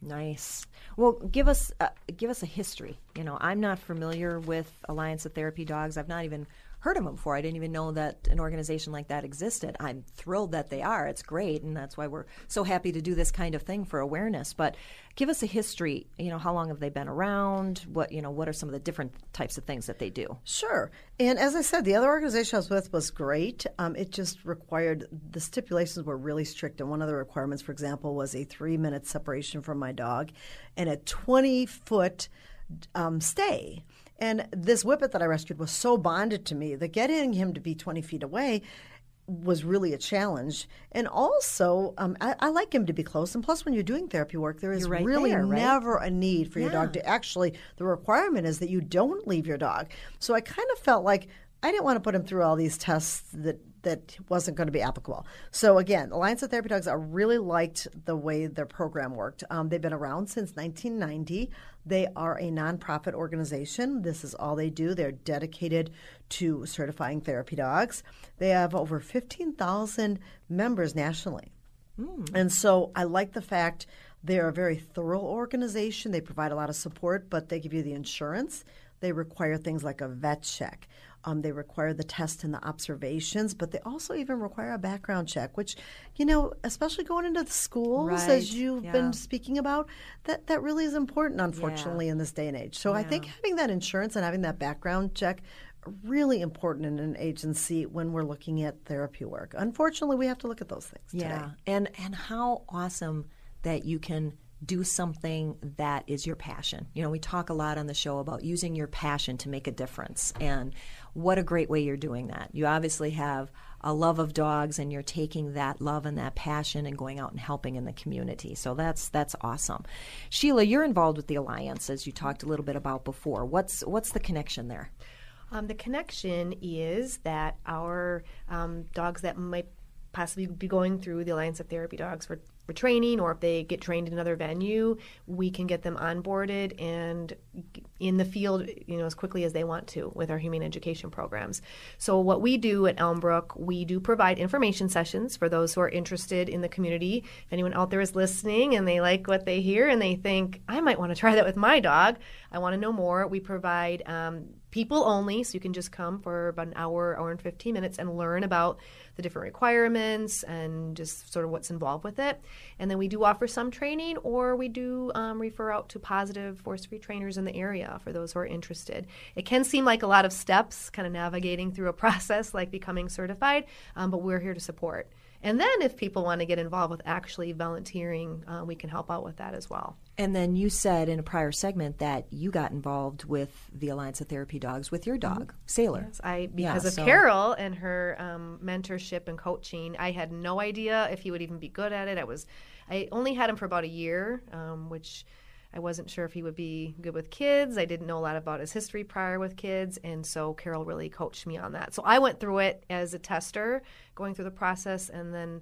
Nice. 0.01 0.65
Well, 0.97 1.11
give 1.11 1.47
us 1.47 1.71
uh, 1.79 1.89
give 2.17 2.31
us 2.31 2.41
a 2.41 2.47
history. 2.47 2.97
You 3.15 3.23
know, 3.23 3.37
I'm 3.39 3.59
not 3.59 3.77
familiar 3.77 4.39
with 4.39 4.69
Alliance 4.89 5.23
of 5.25 5.33
Therapy 5.33 5.63
Dogs. 5.63 5.95
I've 5.95 6.07
not 6.07 6.25
even 6.25 6.47
heard 6.83 6.97
of 6.97 7.05
them 7.05 7.15
before. 7.15 7.33
I 7.33 7.41
didn't 7.41 7.55
even 7.55 7.71
know 7.71 7.93
that 7.93 8.27
an 8.29 8.41
organization 8.41 8.91
like 8.91 9.07
that 9.07 9.23
existed. 9.23 9.77
I'm 9.79 10.03
thrilled 10.15 10.51
that 10.51 10.69
they 10.69 10.81
are. 10.81 11.07
It's 11.07 11.23
great, 11.23 11.63
and 11.63 11.77
that's 11.77 11.95
why 11.95 12.07
we're 12.07 12.25
so 12.49 12.65
happy 12.65 12.91
to 12.91 13.01
do 13.01 13.15
this 13.15 13.31
kind 13.31 13.55
of 13.55 13.61
thing 13.61 13.85
for 13.85 14.01
awareness. 14.01 14.53
But 14.53 14.75
give 15.15 15.29
us 15.29 15.41
a 15.43 15.45
history. 15.45 16.07
You 16.17 16.29
know, 16.29 16.37
how 16.37 16.53
long 16.53 16.67
have 16.67 16.81
they 16.81 16.89
been 16.89 17.07
around? 17.07 17.85
What 17.87 18.11
you 18.11 18.21
know, 18.21 18.31
what 18.31 18.49
are 18.49 18.53
some 18.53 18.67
of 18.67 18.73
the 18.73 18.79
different 18.79 19.13
types 19.31 19.57
of 19.57 19.63
things 19.63 19.85
that 19.85 19.99
they 19.99 20.09
do? 20.09 20.37
Sure. 20.43 20.91
And 21.21 21.39
as 21.39 21.55
I 21.55 21.61
said, 21.61 21.85
the 21.85 21.95
other 21.95 22.09
organization 22.09 22.57
I 22.57 22.59
was 22.59 22.69
with 22.69 22.91
was 22.91 23.11
great. 23.11 23.65
Um, 23.79 23.95
it 23.95 24.11
just 24.11 24.43
required 24.43 25.07
the 25.31 25.39
stipulations 25.39 26.05
were 26.05 26.17
really 26.17 26.43
strict. 26.43 26.81
And 26.81 26.89
one 26.89 27.01
of 27.01 27.07
the 27.07 27.15
requirements, 27.15 27.63
for 27.63 27.71
example, 27.71 28.13
was 28.13 28.35
a 28.35 28.43
three 28.43 28.75
minute 28.75 29.07
separation 29.07 29.61
from 29.61 29.79
my 29.79 29.93
dog 29.93 30.31
and 30.75 30.89
a 30.89 30.97
20 30.97 31.65
foot 31.65 32.27
um, 32.93 33.21
stay. 33.21 33.83
And 34.23 34.47
this 34.51 34.85
whippet 34.85 35.11
that 35.11 35.21
I 35.21 35.25
rescued 35.25 35.59
was 35.59 35.69
so 35.69 35.97
bonded 35.97 36.45
to 36.45 36.55
me 36.55 36.75
that 36.75 36.93
getting 36.93 37.33
him 37.33 37.53
to 37.55 37.59
be 37.59 37.75
20 37.75 38.01
feet 38.01 38.23
away 38.23 38.61
was 39.27 39.65
really 39.65 39.91
a 39.91 39.97
challenge. 39.97 40.69
And 40.93 41.09
also, 41.09 41.93
um, 41.97 42.15
I, 42.21 42.33
I 42.39 42.47
like 42.47 42.73
him 42.73 42.85
to 42.85 42.93
be 42.93 43.03
close. 43.03 43.35
And 43.35 43.43
plus, 43.43 43.65
when 43.65 43.73
you're 43.73 43.83
doing 43.83 44.07
therapy 44.07 44.37
work, 44.37 44.61
there 44.61 44.71
is 44.71 44.87
right 44.87 45.03
really 45.03 45.31
there, 45.31 45.45
right? 45.45 45.59
never 45.59 45.97
a 45.97 46.09
need 46.09 46.53
for 46.53 46.61
your 46.61 46.69
dog 46.69 46.93
to 46.93 47.05
actually, 47.05 47.55
the 47.75 47.83
requirement 47.83 48.47
is 48.47 48.59
that 48.59 48.69
you 48.69 48.79
don't 48.79 49.27
leave 49.27 49.45
your 49.45 49.57
dog. 49.57 49.91
So 50.19 50.33
I 50.33 50.39
kind 50.39 50.69
of 50.71 50.79
felt 50.79 51.03
like 51.03 51.27
I 51.61 51.71
didn't 51.71 51.83
want 51.83 51.97
to 51.97 52.01
put 52.01 52.15
him 52.15 52.23
through 52.23 52.43
all 52.43 52.55
these 52.55 52.77
tests 52.77 53.23
that 53.33 53.59
that 53.83 54.17
wasn't 54.29 54.57
going 54.57 54.67
to 54.67 54.71
be 54.71 54.81
applicable. 54.81 55.25
So 55.51 55.77
again, 55.77 56.11
Alliance 56.11 56.41
of 56.43 56.49
Therapy 56.49 56.69
Dogs, 56.69 56.87
I 56.87 56.93
really 56.93 57.37
liked 57.37 57.87
the 58.05 58.15
way 58.15 58.47
their 58.47 58.65
program 58.65 59.15
worked. 59.15 59.43
Um, 59.49 59.69
they've 59.69 59.81
been 59.81 59.93
around 59.93 60.27
since 60.27 60.55
1990. 60.55 61.51
They 61.85 62.07
are 62.15 62.37
a 62.37 62.49
nonprofit 62.49 63.13
organization. 63.13 64.01
This 64.01 64.23
is 64.23 64.33
all 64.33 64.55
they 64.55 64.69
do. 64.69 64.93
They're 64.95 65.11
dedicated 65.11 65.91
to 66.29 66.65
certifying 66.65 67.21
therapy 67.21 67.55
dogs. 67.55 68.03
They 68.37 68.49
have 68.49 68.73
over 68.73 68.99
15,000 68.99 70.19
members 70.49 70.95
nationally. 70.95 71.51
And 72.33 72.51
so 72.51 72.91
I 72.95 73.03
like 73.03 73.33
the 73.33 73.41
fact 73.41 73.85
they're 74.23 74.47
a 74.47 74.53
very 74.53 74.77
thorough 74.77 75.21
organization. 75.21 76.11
They 76.11 76.21
provide 76.21 76.51
a 76.51 76.55
lot 76.55 76.69
of 76.69 76.75
support, 76.75 77.29
but 77.29 77.49
they 77.49 77.59
give 77.59 77.73
you 77.73 77.83
the 77.83 77.93
insurance. 77.93 78.63
They 79.03 79.11
require 79.11 79.57
things 79.57 79.83
like 79.83 79.99
a 79.99 80.07
vet 80.07 80.43
check. 80.43 80.87
Um, 81.25 81.41
they 81.41 81.51
require 81.51 81.93
the 81.93 82.05
test 82.05 82.45
and 82.45 82.53
the 82.53 82.65
observations, 82.65 83.53
but 83.53 83.71
they 83.71 83.79
also 83.79 84.13
even 84.13 84.39
require 84.39 84.71
a 84.71 84.77
background 84.77 85.27
check, 85.27 85.57
which, 85.57 85.75
you 86.15 86.25
know, 86.25 86.53
especially 86.63 87.03
going 87.03 87.25
into 87.25 87.43
the 87.43 87.51
schools, 87.51 88.07
Right, 88.09 88.29
as 88.29 88.53
you've 88.53 88.85
yeah. 88.85 88.93
been 88.93 89.11
speaking 89.11 89.57
about, 89.57 89.89
that, 90.23 90.47
that 90.47 90.61
really 90.63 90.85
is 90.85 90.93
important, 90.93 91.41
unfortunately, 91.41 92.07
in 92.07 92.17
this 92.17 92.31
day 92.31 92.47
and 92.47 92.55
age. 92.55 92.77
So 92.77 92.93
I 92.93 93.03
think 93.03 93.25
having 93.25 93.57
that 93.57 93.69
insurance 93.69 94.15
and 94.15 94.23
having 94.23 94.41
that 94.43 94.57
background 94.57 95.15
check 95.15 95.41
really 96.03 96.39
important 96.39 96.85
in 96.85 96.97
an 96.99 97.17
agency 97.17 97.85
when 97.85 98.13
we're 98.13 98.23
looking 98.23 98.63
at 98.63 98.85
therapy 98.85 99.25
work. 99.25 99.53
Unfortunately, 99.57 100.15
we 100.15 100.27
have 100.27 100.37
to 100.39 100.47
look 100.47 100.61
at 100.61 100.69
those 100.69 100.85
things 100.85 101.13
Yeah, 101.13 101.39
today. 101.39 101.51
and 101.67 101.89
and 101.97 102.15
how 102.15 102.63
awesome 102.69 103.25
that 103.63 103.83
you 103.83 103.99
can 103.99 104.31
do 104.63 104.83
something 104.83 105.57
that 105.77 106.03
is 106.07 106.25
your 106.25 106.35
passion. 106.35 106.87
You 106.93 107.03
know, 107.03 107.09
we 107.09 107.19
talk 107.19 107.49
a 107.49 107.53
lot 107.53 107.77
on 107.77 107.87
the 107.87 107.93
show 107.93 108.19
about 108.19 108.43
using 108.43 108.75
your 108.75 108.87
passion 108.87 109.37
to 109.39 109.49
make 109.49 109.67
a 109.67 109.71
difference, 109.71 110.33
and 110.39 110.73
what 111.13 111.37
a 111.37 111.43
great 111.43 111.69
way 111.69 111.81
you're 111.81 111.97
doing 111.97 112.27
that. 112.27 112.49
You 112.53 112.65
obviously 112.65 113.11
have 113.11 113.51
a 113.81 113.93
love 113.93 114.19
of 114.19 114.33
dogs, 114.33 114.79
and 114.79 114.91
you're 114.91 115.01
taking 115.01 115.53
that 115.53 115.81
love 115.81 116.05
and 116.05 116.17
that 116.17 116.35
passion 116.35 116.85
and 116.85 116.97
going 116.97 117.19
out 117.19 117.31
and 117.31 117.39
helping 117.39 117.75
in 117.75 117.85
the 117.85 117.93
community. 117.93 118.55
So 118.55 118.73
that's 118.73 119.09
that's 119.09 119.35
awesome. 119.41 119.83
Sheila, 120.29 120.63
you're 120.63 120.83
involved 120.83 121.17
with 121.17 121.27
the 121.27 121.35
alliance, 121.35 121.89
as 121.89 122.05
you 122.07 122.13
talked 122.13 122.43
a 122.43 122.47
little 122.47 122.65
bit 122.65 122.75
about 122.75 123.03
before. 123.03 123.45
What's 123.45 123.81
what's 123.81 124.11
the 124.11 124.19
connection 124.19 124.67
there? 124.67 124.91
Um, 125.51 125.67
the 125.67 125.75
connection 125.75 126.55
is 126.61 127.17
that 127.17 127.57
our 127.67 128.23
um, 128.49 128.85
dogs 128.93 129.21
that 129.21 129.37
might 129.37 129.67
possibly 130.11 130.47
be 130.47 130.67
going 130.67 130.99
through 130.99 131.25
the 131.25 131.31
Alliance 131.31 131.59
of 131.59 131.67
Therapy 131.67 131.97
Dogs 131.97 132.25
for, 132.25 132.39
training, 132.71 133.19
or 133.19 133.31
if 133.31 133.41
they 133.41 133.63
get 133.63 133.81
trained 133.81 134.07
in 134.07 134.13
another 134.13 134.37
venue, 134.37 134.95
we 135.27 135.51
can 135.51 135.67
get 135.67 135.81
them 135.81 135.97
onboarded 135.97 136.81
and 136.81 137.35
in 137.99 138.15
the 138.15 138.23
field, 138.23 138.69
you 138.87 138.97
know, 138.97 139.05
as 139.05 139.13
quickly 139.13 139.43
as 139.43 139.51
they 139.51 139.65
want 139.65 139.87
to 139.87 140.11
with 140.15 140.31
our 140.31 140.37
humane 140.37 140.63
education 140.63 141.11
programs. 141.11 141.61
So 141.97 142.19
what 142.21 142.41
we 142.41 142.57
do 142.57 142.87
at 142.87 142.95
Elmbrook, 142.97 143.59
we 143.59 143.83
do 143.83 143.99
provide 143.99 144.39
information 144.39 144.87
sessions 144.87 145.35
for 145.35 145.49
those 145.49 145.73
who 145.73 145.81
are 145.81 145.89
interested 145.89 146.47
in 146.47 146.61
the 146.61 146.69
community. 146.69 147.25
If 147.45 147.51
anyone 147.51 147.73
out 147.73 147.89
there 147.89 148.01
is 148.01 148.15
listening 148.15 148.75
and 148.75 148.87
they 148.87 149.01
like 149.01 149.27
what 149.27 149.45
they 149.45 149.59
hear 149.59 149.89
and 149.89 150.01
they 150.01 150.15
think, 150.15 150.61
I 150.69 150.79
might 150.79 150.99
want 150.99 151.11
to 151.11 151.19
try 151.19 151.35
that 151.35 151.45
with 151.45 151.57
my 151.57 151.81
dog, 151.81 152.17
I 152.51 152.59
want 152.59 152.73
to 152.75 152.79
know 152.79 152.93
more, 152.93 153.27
we 153.27 153.39
provide 153.39 154.03
um, 154.05 154.45
people 154.73 155.03
only, 155.03 155.43
so 155.43 155.53
you 155.53 155.59
can 155.59 155.71
just 155.71 155.91
come 155.91 156.19
for 156.19 156.47
about 156.47 156.65
an 156.65 156.73
hour, 156.75 157.15
hour 157.19 157.29
and 157.29 157.39
15 157.39 157.75
minutes 157.75 157.99
and 157.99 158.17
learn 158.17 158.43
about 158.43 158.79
the 159.15 159.21
different 159.21 159.45
requirements 159.45 160.41
and 160.41 160.97
just 160.97 161.31
sort 161.31 161.45
of 161.45 161.51
what's 161.51 161.69
involved 161.69 162.03
with 162.03 162.17
it. 162.17 162.41
And 162.79 162.89
then 162.89 162.97
we 162.97 163.07
do 163.07 163.23
offer 163.23 163.45
some 163.45 163.69
training, 163.69 164.17
or 164.17 164.55
we 164.55 164.69
do 164.69 165.11
um, 165.13 165.39
refer 165.39 165.71
out 165.71 165.89
to 165.89 165.99
positive 165.99 166.59
force 166.59 166.85
free 166.85 166.97
trainers 166.97 167.37
in 167.37 167.45
the 167.45 167.55
area 167.55 167.99
for 168.03 168.11
those 168.11 168.33
who 168.33 168.39
are 168.39 168.47
interested. 168.47 169.05
It 169.35 169.45
can 169.45 169.63
seem 169.63 169.85
like 169.85 170.01
a 170.01 170.07
lot 170.07 170.25
of 170.25 170.33
steps, 170.33 170.89
kind 170.89 171.05
of 171.05 171.13
navigating 171.13 171.71
through 171.71 171.89
a 171.89 171.93
process 172.03 172.55
like 172.55 172.71
becoming 172.71 173.09
certified, 173.09 173.65
um, 173.95 174.09
but 174.09 174.23
we're 174.23 174.39
here 174.39 174.55
to 174.55 174.59
support. 174.59 175.07
And 175.43 175.59
then 175.59 175.83
if 175.83 175.95
people 175.97 176.23
want 176.23 176.41
to 176.41 176.47
get 176.47 176.57
involved 176.57 176.89
with 176.89 177.03
actually 177.05 177.51
volunteering, 177.51 178.43
uh, 178.47 178.63
we 178.65 178.73
can 178.73 178.89
help 178.89 179.11
out 179.11 179.23
with 179.23 179.37
that 179.37 179.53
as 179.53 179.69
well. 179.69 179.97
And 180.17 180.35
then 180.35 180.55
you 180.55 180.69
said 180.69 181.09
in 181.09 181.17
a 181.19 181.23
prior 181.23 181.51
segment 181.51 181.97
that 181.97 182.27
you 182.29 182.51
got 182.51 182.71
involved 182.71 183.25
with 183.25 183.69
the 183.73 183.89
Alliance 183.89 184.21
of 184.21 184.27
Therapy 184.27 184.59
Dogs 184.59 184.91
with 184.91 185.07
your 185.07 185.17
dog, 185.17 185.53
Sailor. 185.65 186.05
Yes, 186.07 186.21
I 186.23 186.37
Yeah, 186.37 186.47
because 186.73 186.85
of 186.85 186.93
so- 186.93 187.05
Carol 187.05 187.53
and 187.53 187.73
her 187.75 188.15
um, 188.19 188.59
mentorship 188.63 189.27
and 189.27 189.37
coaching, 189.37 189.95
I 189.97 190.11
had 190.11 190.31
no 190.31 190.59
idea 190.59 191.09
if 191.11 191.21
he 191.21 191.31
would 191.31 191.41
even 191.41 191.57
be 191.57 191.67
good 191.67 191.91
at 191.91 192.07
it. 192.07 192.19
I 192.19 192.25
was, 192.25 192.45
I 192.89 193.07
only 193.11 193.33
had 193.33 193.49
him 193.49 193.55
for 193.55 193.65
about 193.65 193.85
a 193.85 193.87
year, 193.89 194.43
um, 194.51 194.89
which 194.89 195.25
I 195.73 195.79
wasn't 195.79 196.11
sure 196.11 196.25
if 196.25 196.33
he 196.33 196.43
would 196.43 196.53
be 196.55 196.93
good 197.01 197.15
with 197.15 197.31
kids. 197.31 197.79
I 197.79 197.85
didn't 197.85 198.05
know 198.05 198.19
a 198.19 198.21
lot 198.21 198.35
about 198.35 198.59
his 198.59 198.71
history 198.71 199.03
prior 199.03 199.39
with 199.39 199.57
kids, 199.57 199.97
and 200.03 200.23
so 200.23 200.53
Carol 200.53 200.85
really 200.85 201.09
coached 201.09 201.47
me 201.47 201.57
on 201.57 201.71
that. 201.71 201.95
So 201.95 202.03
I 202.05 202.19
went 202.19 202.39
through 202.39 202.59
it 202.59 202.83
as 202.91 203.15
a 203.15 203.19
tester, 203.19 203.81
going 204.13 204.35
through 204.35 204.45
the 204.45 204.51
process, 204.51 205.09
and 205.09 205.33
then. 205.33 205.61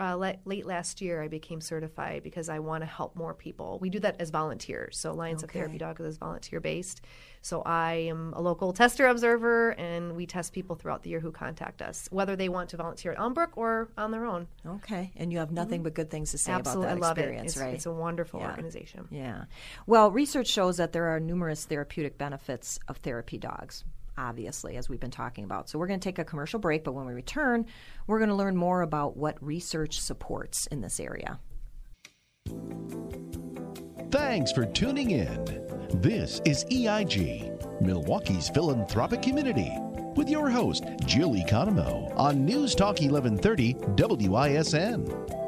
Uh, 0.00 0.14
le- 0.14 0.36
late 0.44 0.64
last 0.64 1.00
year, 1.00 1.20
I 1.20 1.26
became 1.26 1.60
certified 1.60 2.22
because 2.22 2.48
I 2.48 2.60
want 2.60 2.82
to 2.82 2.86
help 2.86 3.16
more 3.16 3.34
people. 3.34 3.78
We 3.80 3.90
do 3.90 3.98
that 4.00 4.20
as 4.20 4.30
volunteers. 4.30 4.96
So, 4.96 5.10
Alliance 5.10 5.42
of 5.42 5.50
Therapy 5.50 5.76
Dogs 5.76 6.00
is 6.00 6.18
volunteer 6.18 6.60
based. 6.60 7.00
So, 7.42 7.62
I 7.62 7.94
am 8.08 8.32
a 8.34 8.40
local 8.40 8.72
tester 8.72 9.08
observer, 9.08 9.70
and 9.70 10.14
we 10.14 10.24
test 10.26 10.52
people 10.52 10.76
throughout 10.76 11.02
the 11.02 11.10
year 11.10 11.18
who 11.18 11.32
contact 11.32 11.82
us, 11.82 12.06
whether 12.12 12.36
they 12.36 12.48
want 12.48 12.70
to 12.70 12.76
volunteer 12.76 13.10
at 13.10 13.18
Elmbrook 13.18 13.56
or 13.56 13.88
on 13.98 14.12
their 14.12 14.24
own. 14.24 14.46
Okay, 14.64 15.10
and 15.16 15.32
you 15.32 15.38
have 15.38 15.50
nothing 15.50 15.82
but 15.82 15.94
good 15.94 16.10
things 16.10 16.30
to 16.30 16.38
say 16.38 16.52
Absolutely, 16.52 16.84
about 16.84 16.90
I 16.92 16.94
that 16.94 17.00
love 17.00 17.18
it. 17.18 17.20
experience, 17.22 17.52
It's, 17.54 17.60
right? 17.60 17.74
it's 17.74 17.86
a 17.86 17.92
wonderful 17.92 18.38
Yeah. 18.38 18.50
organization. 18.50 19.08
yeah. 19.10 19.44
Well, 19.86 20.12
research 20.12 20.46
shows 20.46 20.76
that 20.76 20.92
there 20.92 21.06
are 21.08 21.18
numerous 21.18 21.64
therapeutic 21.64 22.16
benefits 22.18 22.78
of 22.86 22.98
therapy 22.98 23.36
dogs. 23.38 23.82
Obviously, 24.18 24.76
as 24.76 24.88
we've 24.88 25.00
been 25.00 25.10
talking 25.10 25.44
about. 25.44 25.70
So, 25.70 25.78
we're 25.78 25.86
going 25.86 26.00
to 26.00 26.04
take 26.04 26.18
a 26.18 26.24
commercial 26.24 26.58
break, 26.58 26.82
but 26.82 26.92
when 26.92 27.06
we 27.06 27.12
return, 27.12 27.66
we're 28.06 28.18
going 28.18 28.30
to 28.30 28.34
learn 28.34 28.56
more 28.56 28.82
about 28.82 29.16
what 29.16 29.42
research 29.42 30.00
supports 30.00 30.66
in 30.66 30.80
this 30.80 30.98
area. 30.98 31.38
Thanks 34.10 34.52
for 34.52 34.66
tuning 34.66 35.12
in. 35.12 35.44
This 36.02 36.40
is 36.44 36.64
EIG, 36.70 37.80
Milwaukee's 37.80 38.48
philanthropic 38.48 39.22
community, 39.22 39.70
with 40.16 40.28
your 40.28 40.50
host, 40.50 40.84
Jill 41.06 41.34
Economo, 41.34 42.12
on 42.16 42.44
News 42.44 42.74
Talk 42.74 43.00
1130 43.00 43.74
WISN. 44.28 45.47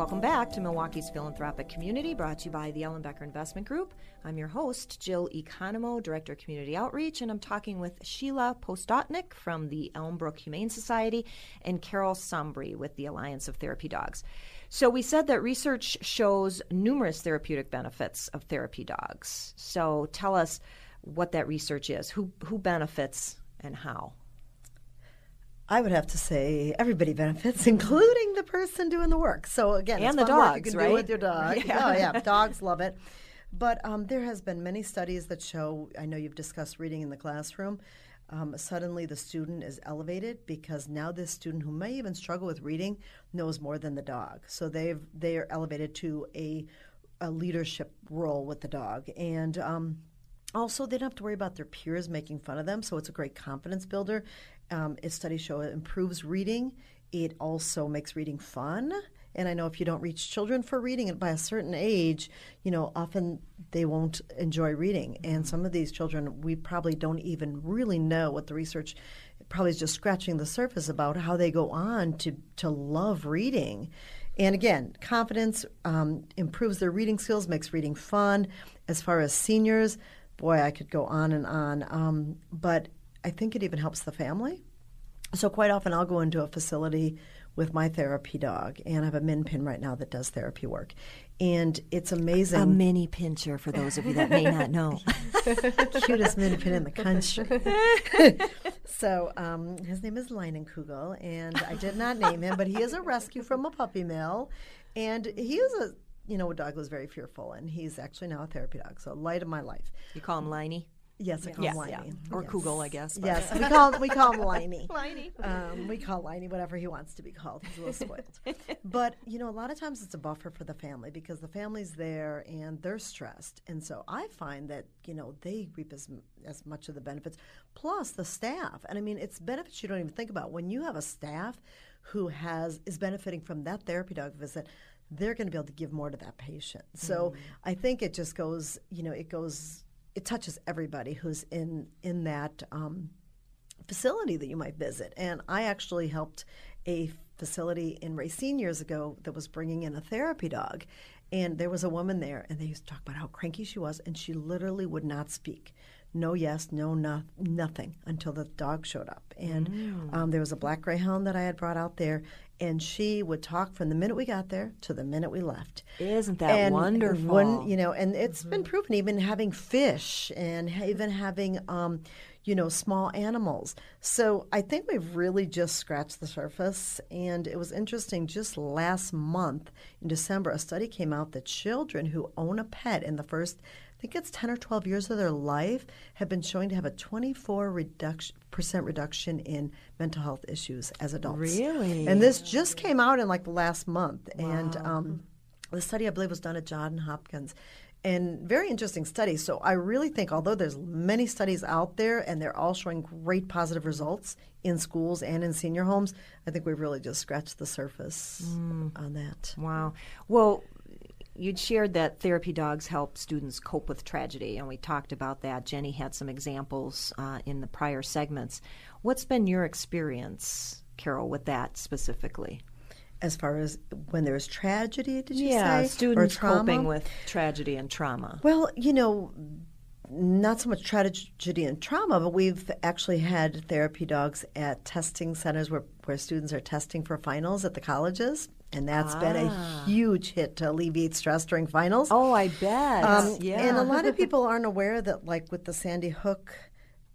Welcome 0.00 0.22
back 0.22 0.50
to 0.52 0.62
Milwaukee's 0.62 1.10
Philanthropic 1.10 1.68
Community, 1.68 2.14
brought 2.14 2.38
to 2.38 2.44
you 2.46 2.50
by 2.50 2.70
the 2.70 2.80
Ellenbecker 2.80 3.20
Investment 3.20 3.68
Group. 3.68 3.92
I'm 4.24 4.38
your 4.38 4.48
host, 4.48 4.98
Jill 4.98 5.28
Economo, 5.34 6.02
Director 6.02 6.32
of 6.32 6.38
Community 6.38 6.74
Outreach, 6.74 7.20
and 7.20 7.30
I'm 7.30 7.38
talking 7.38 7.78
with 7.78 8.02
Sheila 8.02 8.56
Postotnik 8.62 9.34
from 9.34 9.68
the 9.68 9.92
Elmbrook 9.94 10.38
Humane 10.38 10.70
Society 10.70 11.26
and 11.60 11.82
Carol 11.82 12.14
Sombry 12.14 12.74
with 12.74 12.96
the 12.96 13.04
Alliance 13.04 13.46
of 13.46 13.56
Therapy 13.56 13.88
Dogs. 13.88 14.24
So, 14.70 14.88
we 14.88 15.02
said 15.02 15.26
that 15.26 15.42
research 15.42 15.98
shows 16.00 16.62
numerous 16.70 17.20
therapeutic 17.20 17.70
benefits 17.70 18.28
of 18.28 18.44
therapy 18.44 18.84
dogs. 18.84 19.52
So, 19.58 20.08
tell 20.12 20.34
us 20.34 20.60
what 21.02 21.32
that 21.32 21.46
research 21.46 21.90
is. 21.90 22.08
Who, 22.08 22.32
who 22.46 22.56
benefits 22.56 23.36
and 23.60 23.76
how? 23.76 24.14
I 25.70 25.80
would 25.80 25.92
have 25.92 26.08
to 26.08 26.18
say 26.18 26.74
everybody 26.78 27.12
benefits, 27.14 27.66
including 27.74 28.34
the 28.34 28.42
person 28.42 28.88
doing 28.88 29.08
the 29.08 29.16
work. 29.16 29.46
So 29.46 29.74
again, 29.74 30.02
And 30.02 30.08
it's 30.08 30.16
the 30.16 30.24
dogs, 30.24 30.56
you 30.56 30.72
can 30.72 30.78
right? 30.78 30.88
do 30.88 30.94
with 30.94 31.08
your 31.08 31.18
dog. 31.18 31.58
Yeah. 31.64 31.86
Oh 31.86 31.92
yeah, 31.92 32.12
dogs 32.20 32.60
love 32.60 32.80
it. 32.80 32.96
But 33.52 33.84
um, 33.84 34.06
there 34.06 34.22
has 34.22 34.40
been 34.40 34.62
many 34.62 34.82
studies 34.82 35.26
that 35.28 35.40
show. 35.40 35.88
I 35.98 36.06
know 36.06 36.16
you've 36.16 36.34
discussed 36.34 36.78
reading 36.78 37.02
in 37.02 37.10
the 37.10 37.16
classroom. 37.16 37.80
Um, 38.30 38.56
suddenly, 38.56 39.06
the 39.06 39.16
student 39.16 39.64
is 39.64 39.80
elevated 39.84 40.46
because 40.46 40.88
now 40.88 41.10
this 41.10 41.32
student, 41.32 41.64
who 41.64 41.72
may 41.72 41.92
even 41.94 42.14
struggle 42.14 42.46
with 42.46 42.60
reading, 42.62 42.98
knows 43.32 43.60
more 43.60 43.76
than 43.78 43.96
the 43.96 44.02
dog. 44.02 44.40
So 44.46 44.68
they've 44.68 45.00
they 45.14 45.36
are 45.36 45.46
elevated 45.50 45.94
to 45.96 46.26
a 46.34 46.66
a 47.20 47.30
leadership 47.30 47.92
role 48.08 48.46
with 48.46 48.60
the 48.60 48.68
dog, 48.68 49.08
and 49.16 49.58
um, 49.58 49.98
also, 50.54 50.84
they 50.86 50.98
don't 50.98 51.10
have 51.10 51.14
to 51.16 51.22
worry 51.22 51.34
about 51.34 51.54
their 51.54 51.64
peers 51.64 52.08
making 52.08 52.40
fun 52.40 52.58
of 52.58 52.66
them, 52.66 52.82
so 52.82 52.96
it's 52.96 53.08
a 53.08 53.12
great 53.12 53.34
confidence 53.34 53.86
builder. 53.86 54.24
Um, 54.70 54.96
studies 55.08 55.40
show 55.40 55.60
it 55.60 55.72
improves 55.72 56.24
reading. 56.24 56.72
It 57.12 57.34
also 57.40 57.88
makes 57.88 58.14
reading 58.16 58.38
fun. 58.38 58.92
And 59.34 59.48
I 59.48 59.54
know 59.54 59.66
if 59.66 59.78
you 59.78 59.86
don't 59.86 60.00
reach 60.00 60.30
children 60.30 60.62
for 60.62 60.80
reading 60.80 61.12
by 61.14 61.30
a 61.30 61.38
certain 61.38 61.74
age, 61.74 62.30
you 62.64 62.70
know, 62.70 62.90
often 62.96 63.38
they 63.70 63.84
won't 63.84 64.20
enjoy 64.36 64.70
reading. 64.70 65.18
And 65.22 65.46
some 65.46 65.64
of 65.64 65.72
these 65.72 65.92
children, 65.92 66.40
we 66.40 66.56
probably 66.56 66.94
don't 66.94 67.20
even 67.20 67.62
really 67.62 67.98
know 67.98 68.30
what 68.32 68.48
the 68.48 68.54
research 68.54 68.96
probably 69.48 69.70
is 69.70 69.78
just 69.78 69.94
scratching 69.94 70.36
the 70.36 70.46
surface 70.46 70.88
about 70.88 71.16
how 71.16 71.36
they 71.36 71.50
go 71.50 71.70
on 71.70 72.14
to, 72.14 72.36
to 72.56 72.70
love 72.70 73.24
reading. 73.24 73.90
And 74.38 74.54
again, 74.54 74.94
confidence 75.00 75.64
um, 75.84 76.24
improves 76.36 76.78
their 76.78 76.90
reading 76.90 77.18
skills, 77.18 77.46
makes 77.46 77.72
reading 77.72 77.94
fun. 77.94 78.48
As 78.88 79.00
far 79.00 79.20
as 79.20 79.32
seniors, 79.32 79.98
boy, 80.38 80.60
I 80.60 80.70
could 80.70 80.90
go 80.90 81.04
on 81.04 81.32
and 81.32 81.46
on. 81.46 81.84
Um, 81.88 82.36
but 82.52 82.88
I 83.24 83.30
think 83.30 83.56
it 83.56 83.62
even 83.62 83.78
helps 83.78 84.00
the 84.00 84.12
family. 84.12 84.62
So 85.34 85.48
quite 85.48 85.70
often 85.70 85.92
I'll 85.92 86.06
go 86.06 86.20
into 86.20 86.42
a 86.42 86.48
facility 86.48 87.18
with 87.56 87.74
my 87.74 87.88
therapy 87.88 88.38
dog, 88.38 88.80
and 88.86 89.02
I 89.02 89.04
have 89.04 89.14
a 89.14 89.20
min 89.20 89.44
pin 89.44 89.64
right 89.64 89.80
now 89.80 89.94
that 89.96 90.10
does 90.10 90.30
therapy 90.30 90.66
work, 90.66 90.94
and 91.40 91.78
it's 91.90 92.10
amazing. 92.12 92.60
A 92.60 92.66
mini 92.66 93.06
pinscher, 93.06 93.58
for 93.58 93.70
those 93.72 93.98
of 93.98 94.06
you 94.06 94.12
that 94.14 94.30
may 94.30 94.44
not 94.44 94.70
know. 94.70 95.00
cutest 96.02 96.38
min 96.38 96.56
pin 96.58 96.74
in 96.74 96.84
the 96.84 96.90
country. 96.90 97.44
so 98.86 99.32
um, 99.36 99.76
his 99.78 100.02
name 100.02 100.16
is 100.16 100.28
Leinenkugel, 100.28 101.22
and 101.22 101.56
I 101.68 101.74
did 101.74 101.96
not 101.96 102.18
name 102.18 102.42
him, 102.42 102.56
but 102.56 102.66
he 102.66 102.82
is 102.82 102.92
a 102.92 103.00
rescue 103.00 103.42
from 103.42 103.66
a 103.66 103.70
puppy 103.70 104.04
mill, 104.04 104.50
and 104.96 105.26
he 105.36 105.56
is 105.56 105.72
a 105.82 105.94
you 106.26 106.38
know 106.38 106.50
a 106.50 106.54
dog 106.54 106.74
who 106.74 106.80
was 106.80 106.88
very 106.88 107.06
fearful, 107.06 107.52
and 107.52 107.68
he's 107.70 107.98
actually 107.98 108.28
now 108.28 108.42
a 108.42 108.46
therapy 108.46 108.78
dog. 108.78 109.00
So 109.00 109.12
light 109.14 109.42
of 109.42 109.48
my 109.48 109.60
life. 109.60 109.92
You 110.14 110.20
call 110.20 110.38
him 110.38 110.46
Liney? 110.46 110.86
Yes, 111.22 111.46
I 111.46 111.52
call 111.52 111.64
Yes, 111.64 111.74
him 111.76 111.88
yeah. 111.88 112.00
Liney. 112.00 112.32
Or 112.32 112.42
Yes. 112.42 112.50
Kugel, 112.50 112.82
I 112.84 112.88
guess. 112.88 113.18
but- 113.18 113.26
Yes, 113.26 113.52
we 113.54 113.60
call 113.60 113.98
we 114.00 114.08
call 114.08 114.32
him 114.32 114.40
Liney. 114.40 114.86
Liney. 114.88 115.30
Um, 115.44 115.86
we 115.88 115.98
call 115.98 116.22
Liney 116.22 116.48
whatever 116.50 116.76
he 116.76 116.86
wants 116.86 117.14
to 117.14 117.22
be 117.22 117.30
called. 117.32 117.62
He's 117.64 117.76
a 117.78 117.80
little 117.80 117.92
spoiled. 117.92 118.40
but 118.84 119.14
you 119.26 119.38
know, 119.38 119.48
a 119.48 119.50
lot 119.50 119.70
of 119.70 119.78
times 119.78 120.02
it's 120.02 120.14
a 120.14 120.18
buffer 120.18 120.50
for 120.50 120.64
the 120.64 120.74
family 120.74 121.10
because 121.10 121.40
the 121.40 121.48
family's 121.48 121.92
there 121.92 122.44
and 122.48 122.80
they're 122.82 122.98
stressed, 122.98 123.60
and 123.66 123.82
so 123.84 124.04
I 124.08 124.28
find 124.28 124.68
that 124.70 124.86
you 125.06 125.14
know 125.14 125.34
they 125.42 125.68
reap 125.76 125.92
as 125.92 126.08
as 126.44 126.64
much 126.64 126.88
of 126.88 126.94
the 126.94 127.00
benefits, 127.00 127.36
plus 127.74 128.10
the 128.12 128.24
staff. 128.24 128.84
And 128.88 128.96
I 128.98 129.02
mean, 129.02 129.18
it's 129.18 129.38
benefits 129.38 129.82
you 129.82 129.88
don't 129.88 129.98
even 129.98 130.10
think 130.10 130.30
about 130.30 130.50
when 130.52 130.70
you 130.70 130.82
have 130.84 130.96
a 130.96 131.02
staff 131.02 131.60
who 132.02 132.28
has 132.28 132.80
is 132.86 132.96
benefiting 132.98 133.40
from 133.42 133.64
that 133.64 133.82
therapy 133.82 134.14
dog 134.14 134.34
visit. 134.34 134.66
They're 135.10 135.34
going 135.34 135.48
to 135.48 135.50
be 135.50 135.58
able 135.58 135.66
to 135.66 135.72
give 135.72 135.92
more 135.92 136.08
to 136.08 136.16
that 136.18 136.38
patient. 136.38 136.84
So 136.94 137.32
I 137.64 137.74
think 137.74 138.00
it 138.00 138.14
just 138.14 138.36
goes, 138.36 138.78
you 138.90 139.02
know, 139.02 139.10
it 139.10 139.28
goes, 139.28 139.82
it 140.14 140.24
touches 140.24 140.58
everybody 140.66 141.14
who's 141.14 141.44
in 141.50 141.88
in 142.02 142.24
that. 142.24 142.62
Um, 142.72 143.10
facility 143.90 144.36
that 144.36 144.46
you 144.46 144.56
might 144.56 144.76
visit. 144.76 145.12
And 145.16 145.40
I 145.48 145.64
actually 145.64 146.06
helped 146.06 146.44
a 146.86 147.10
facility 147.38 147.98
in 148.00 148.14
Racine 148.14 148.60
years 148.60 148.80
ago 148.80 149.16
that 149.24 149.32
was 149.32 149.48
bringing 149.48 149.82
in 149.82 149.96
a 149.96 150.00
therapy 150.00 150.48
dog. 150.48 150.84
And 151.32 151.58
there 151.58 151.70
was 151.70 151.82
a 151.82 151.88
woman 151.88 152.20
there, 152.20 152.46
and 152.48 152.58
they 152.58 152.66
used 152.66 152.86
to 152.86 152.92
talk 152.92 153.00
about 153.00 153.16
how 153.16 153.26
cranky 153.26 153.64
she 153.64 153.80
was, 153.80 154.00
and 154.06 154.16
she 154.16 154.32
literally 154.32 154.86
would 154.86 155.04
not 155.04 155.30
speak. 155.30 155.72
No 156.14 156.34
yes, 156.34 156.68
no, 156.70 156.94
no 156.94 157.22
nothing 157.38 157.96
until 158.04 158.32
the 158.32 158.44
dog 158.44 158.86
showed 158.86 159.08
up. 159.08 159.34
And 159.38 159.68
um, 160.12 160.30
there 160.30 160.40
was 160.40 160.52
a 160.52 160.56
black 160.56 160.80
greyhound 160.80 161.26
that 161.26 161.34
I 161.34 161.42
had 161.42 161.56
brought 161.56 161.76
out 161.76 161.96
there, 161.96 162.22
and 162.60 162.82
she 162.82 163.22
would 163.22 163.42
talk 163.42 163.72
from 163.72 163.88
the 163.88 163.94
minute 163.94 164.14
we 164.16 164.24
got 164.24 164.48
there 164.50 164.72
to 164.82 164.92
the 164.94 165.04
minute 165.04 165.30
we 165.30 165.40
left. 165.40 165.82
Isn't 165.98 166.38
that 166.38 166.50
And 166.50 166.74
wonderful? 166.74 167.26
One, 167.26 167.68
you 167.68 167.76
know, 167.76 167.92
and 167.92 168.14
it's 168.14 168.44
been 168.44 168.64
proven 168.64 168.94
even 168.94 169.18
having 169.18 169.50
fish 169.52 170.30
and 170.36 170.68
even 170.70 171.10
having, 171.10 171.58
um, 171.68 172.02
you 172.44 172.54
know, 172.54 172.68
small 172.68 173.10
animals. 173.14 173.74
So 174.00 174.46
I 174.52 174.60
think 174.62 174.90
we've 174.90 175.16
really 175.16 175.46
just 175.46 175.76
scratched 175.76 176.20
the 176.20 176.26
surface. 176.26 177.00
And 177.10 177.46
it 177.46 177.58
was 177.58 177.72
interesting. 177.72 178.26
Just 178.26 178.56
last 178.56 179.12
month 179.12 179.70
in 180.02 180.08
December, 180.08 180.50
a 180.50 180.58
study 180.58 180.88
came 180.88 181.12
out 181.12 181.32
that 181.32 181.44
children 181.44 182.06
who 182.06 182.30
own 182.36 182.58
a 182.58 182.64
pet 182.64 183.02
in 183.02 183.16
the 183.16 183.22
first 183.22 183.60
I 184.00 184.08
think 184.08 184.14
it's 184.14 184.30
10 184.30 184.48
or 184.48 184.56
12 184.56 184.86
years 184.86 185.10
of 185.10 185.18
their 185.18 185.30
life 185.30 185.84
have 186.14 186.26
been 186.26 186.40
showing 186.40 186.70
to 186.70 186.74
have 186.74 186.86
a 186.86 186.90
24 186.90 187.70
reduction, 187.70 188.34
percent 188.50 188.86
reduction 188.86 189.40
in 189.40 189.72
mental 189.98 190.22
health 190.22 190.42
issues 190.48 190.90
as 191.00 191.12
adults. 191.12 191.38
Really? 191.38 192.06
And 192.06 192.22
this 192.22 192.40
just 192.40 192.78
came 192.78 192.98
out 192.98 193.18
in 193.18 193.28
like 193.28 193.44
the 193.44 193.50
last 193.50 193.86
month. 193.86 194.30
Wow. 194.38 194.50
And 194.50 194.76
um, 194.76 195.22
the 195.70 195.82
study, 195.82 196.06
I 196.06 196.10
believe, 196.10 196.30
was 196.30 196.40
done 196.40 196.56
at 196.56 196.64
Johns 196.64 197.02
Hopkins. 197.02 197.54
And 198.02 198.48
very 198.48 198.70
interesting 198.70 199.04
study. 199.04 199.36
So 199.36 199.58
I 199.58 199.72
really 199.72 200.08
think, 200.08 200.32
although 200.32 200.54
there's 200.54 200.78
many 200.78 201.26
studies 201.26 201.62
out 201.62 201.98
there 201.98 202.20
and 202.20 202.40
they're 202.40 202.56
all 202.56 202.72
showing 202.72 203.02
great 203.02 203.48
positive 203.48 203.84
results 203.84 204.38
in 204.64 204.78
schools 204.78 205.22
and 205.22 205.44
in 205.44 205.52
senior 205.52 205.84
homes, 205.84 206.14
I 206.46 206.52
think 206.52 206.64
we've 206.64 206.80
really 206.80 207.00
just 207.00 207.20
scratched 207.20 207.58
the 207.58 207.66
surface 207.66 208.42
on 208.96 209.12
that. 209.12 209.54
Wow. 209.58 209.92
Well, 210.26 210.64
you'd 211.40 211.58
shared 211.58 211.94
that 211.94 212.20
therapy 212.20 212.52
dogs 212.52 212.86
help 212.86 213.16
students 213.16 213.58
cope 213.58 213.88
with 213.88 214.04
tragedy, 214.04 214.58
and 214.58 214.68
we 214.68 214.76
talked 214.76 215.10
about 215.10 215.40
that. 215.40 215.64
Jenny 215.64 215.90
had 215.90 216.14
some 216.14 216.28
examples 216.28 217.14
uh, 217.16 217.38
in 217.46 217.60
the 217.62 217.66
prior 217.66 218.02
segments. 218.02 218.60
What's 219.00 219.24
been 219.24 219.46
your 219.46 219.64
experience, 219.64 220.84
Carol, 220.98 221.30
with 221.30 221.46
that 221.46 221.78
specifically? 221.78 222.60
As 223.22 223.36
far 223.36 223.56
as 223.56 223.78
when 224.10 224.24
there's 224.24 224.46
tragedy, 224.46 225.22
did 225.22 225.38
you 225.38 225.48
yeah, 225.48 225.82
say? 225.82 225.88
students 225.88 226.36
coping 226.36 226.84
with 226.84 227.08
tragedy 227.26 227.76
and 227.76 227.90
trauma. 227.90 228.38
Well, 228.42 228.70
you 228.76 228.92
know, 228.92 229.32
not 230.10 230.60
so 230.60 230.68
much 230.68 230.84
tragedy 230.84 231.64
and 231.64 231.80
trauma, 231.80 232.20
but 232.20 232.34
we've 232.34 232.70
actually 232.82 233.18
had 233.18 233.66
therapy 233.66 234.04
dogs 234.04 234.44
at 234.56 234.84
testing 234.84 235.34
centers 235.34 235.70
where, 235.70 235.84
where 236.04 236.18
students 236.18 236.52
are 236.52 236.60
testing 236.60 237.02
for 237.02 237.16
finals 237.16 237.64
at 237.64 237.74
the 237.74 237.80
colleges. 237.80 238.48
And 238.72 238.88
that's 238.88 239.16
been 239.16 239.34
a 239.36 239.84
huge 239.84 240.30
hit 240.32 240.56
to 240.56 240.70
alleviate 240.70 241.14
stress 241.16 241.44
during 241.44 241.66
finals. 241.66 242.08
Oh, 242.10 242.32
I 242.32 242.48
bet. 242.48 243.02
Um, 243.04 243.36
yeah. 243.40 243.60
And 243.60 243.76
a 243.76 243.82
lot 243.82 244.06
of 244.06 244.16
people 244.22 244.44
aren't 244.44 244.64
aware 244.64 245.02
that, 245.02 245.24
like 245.24 245.50
with 245.50 245.64
the 245.64 245.72
Sandy 245.72 246.10
Hook 246.10 246.54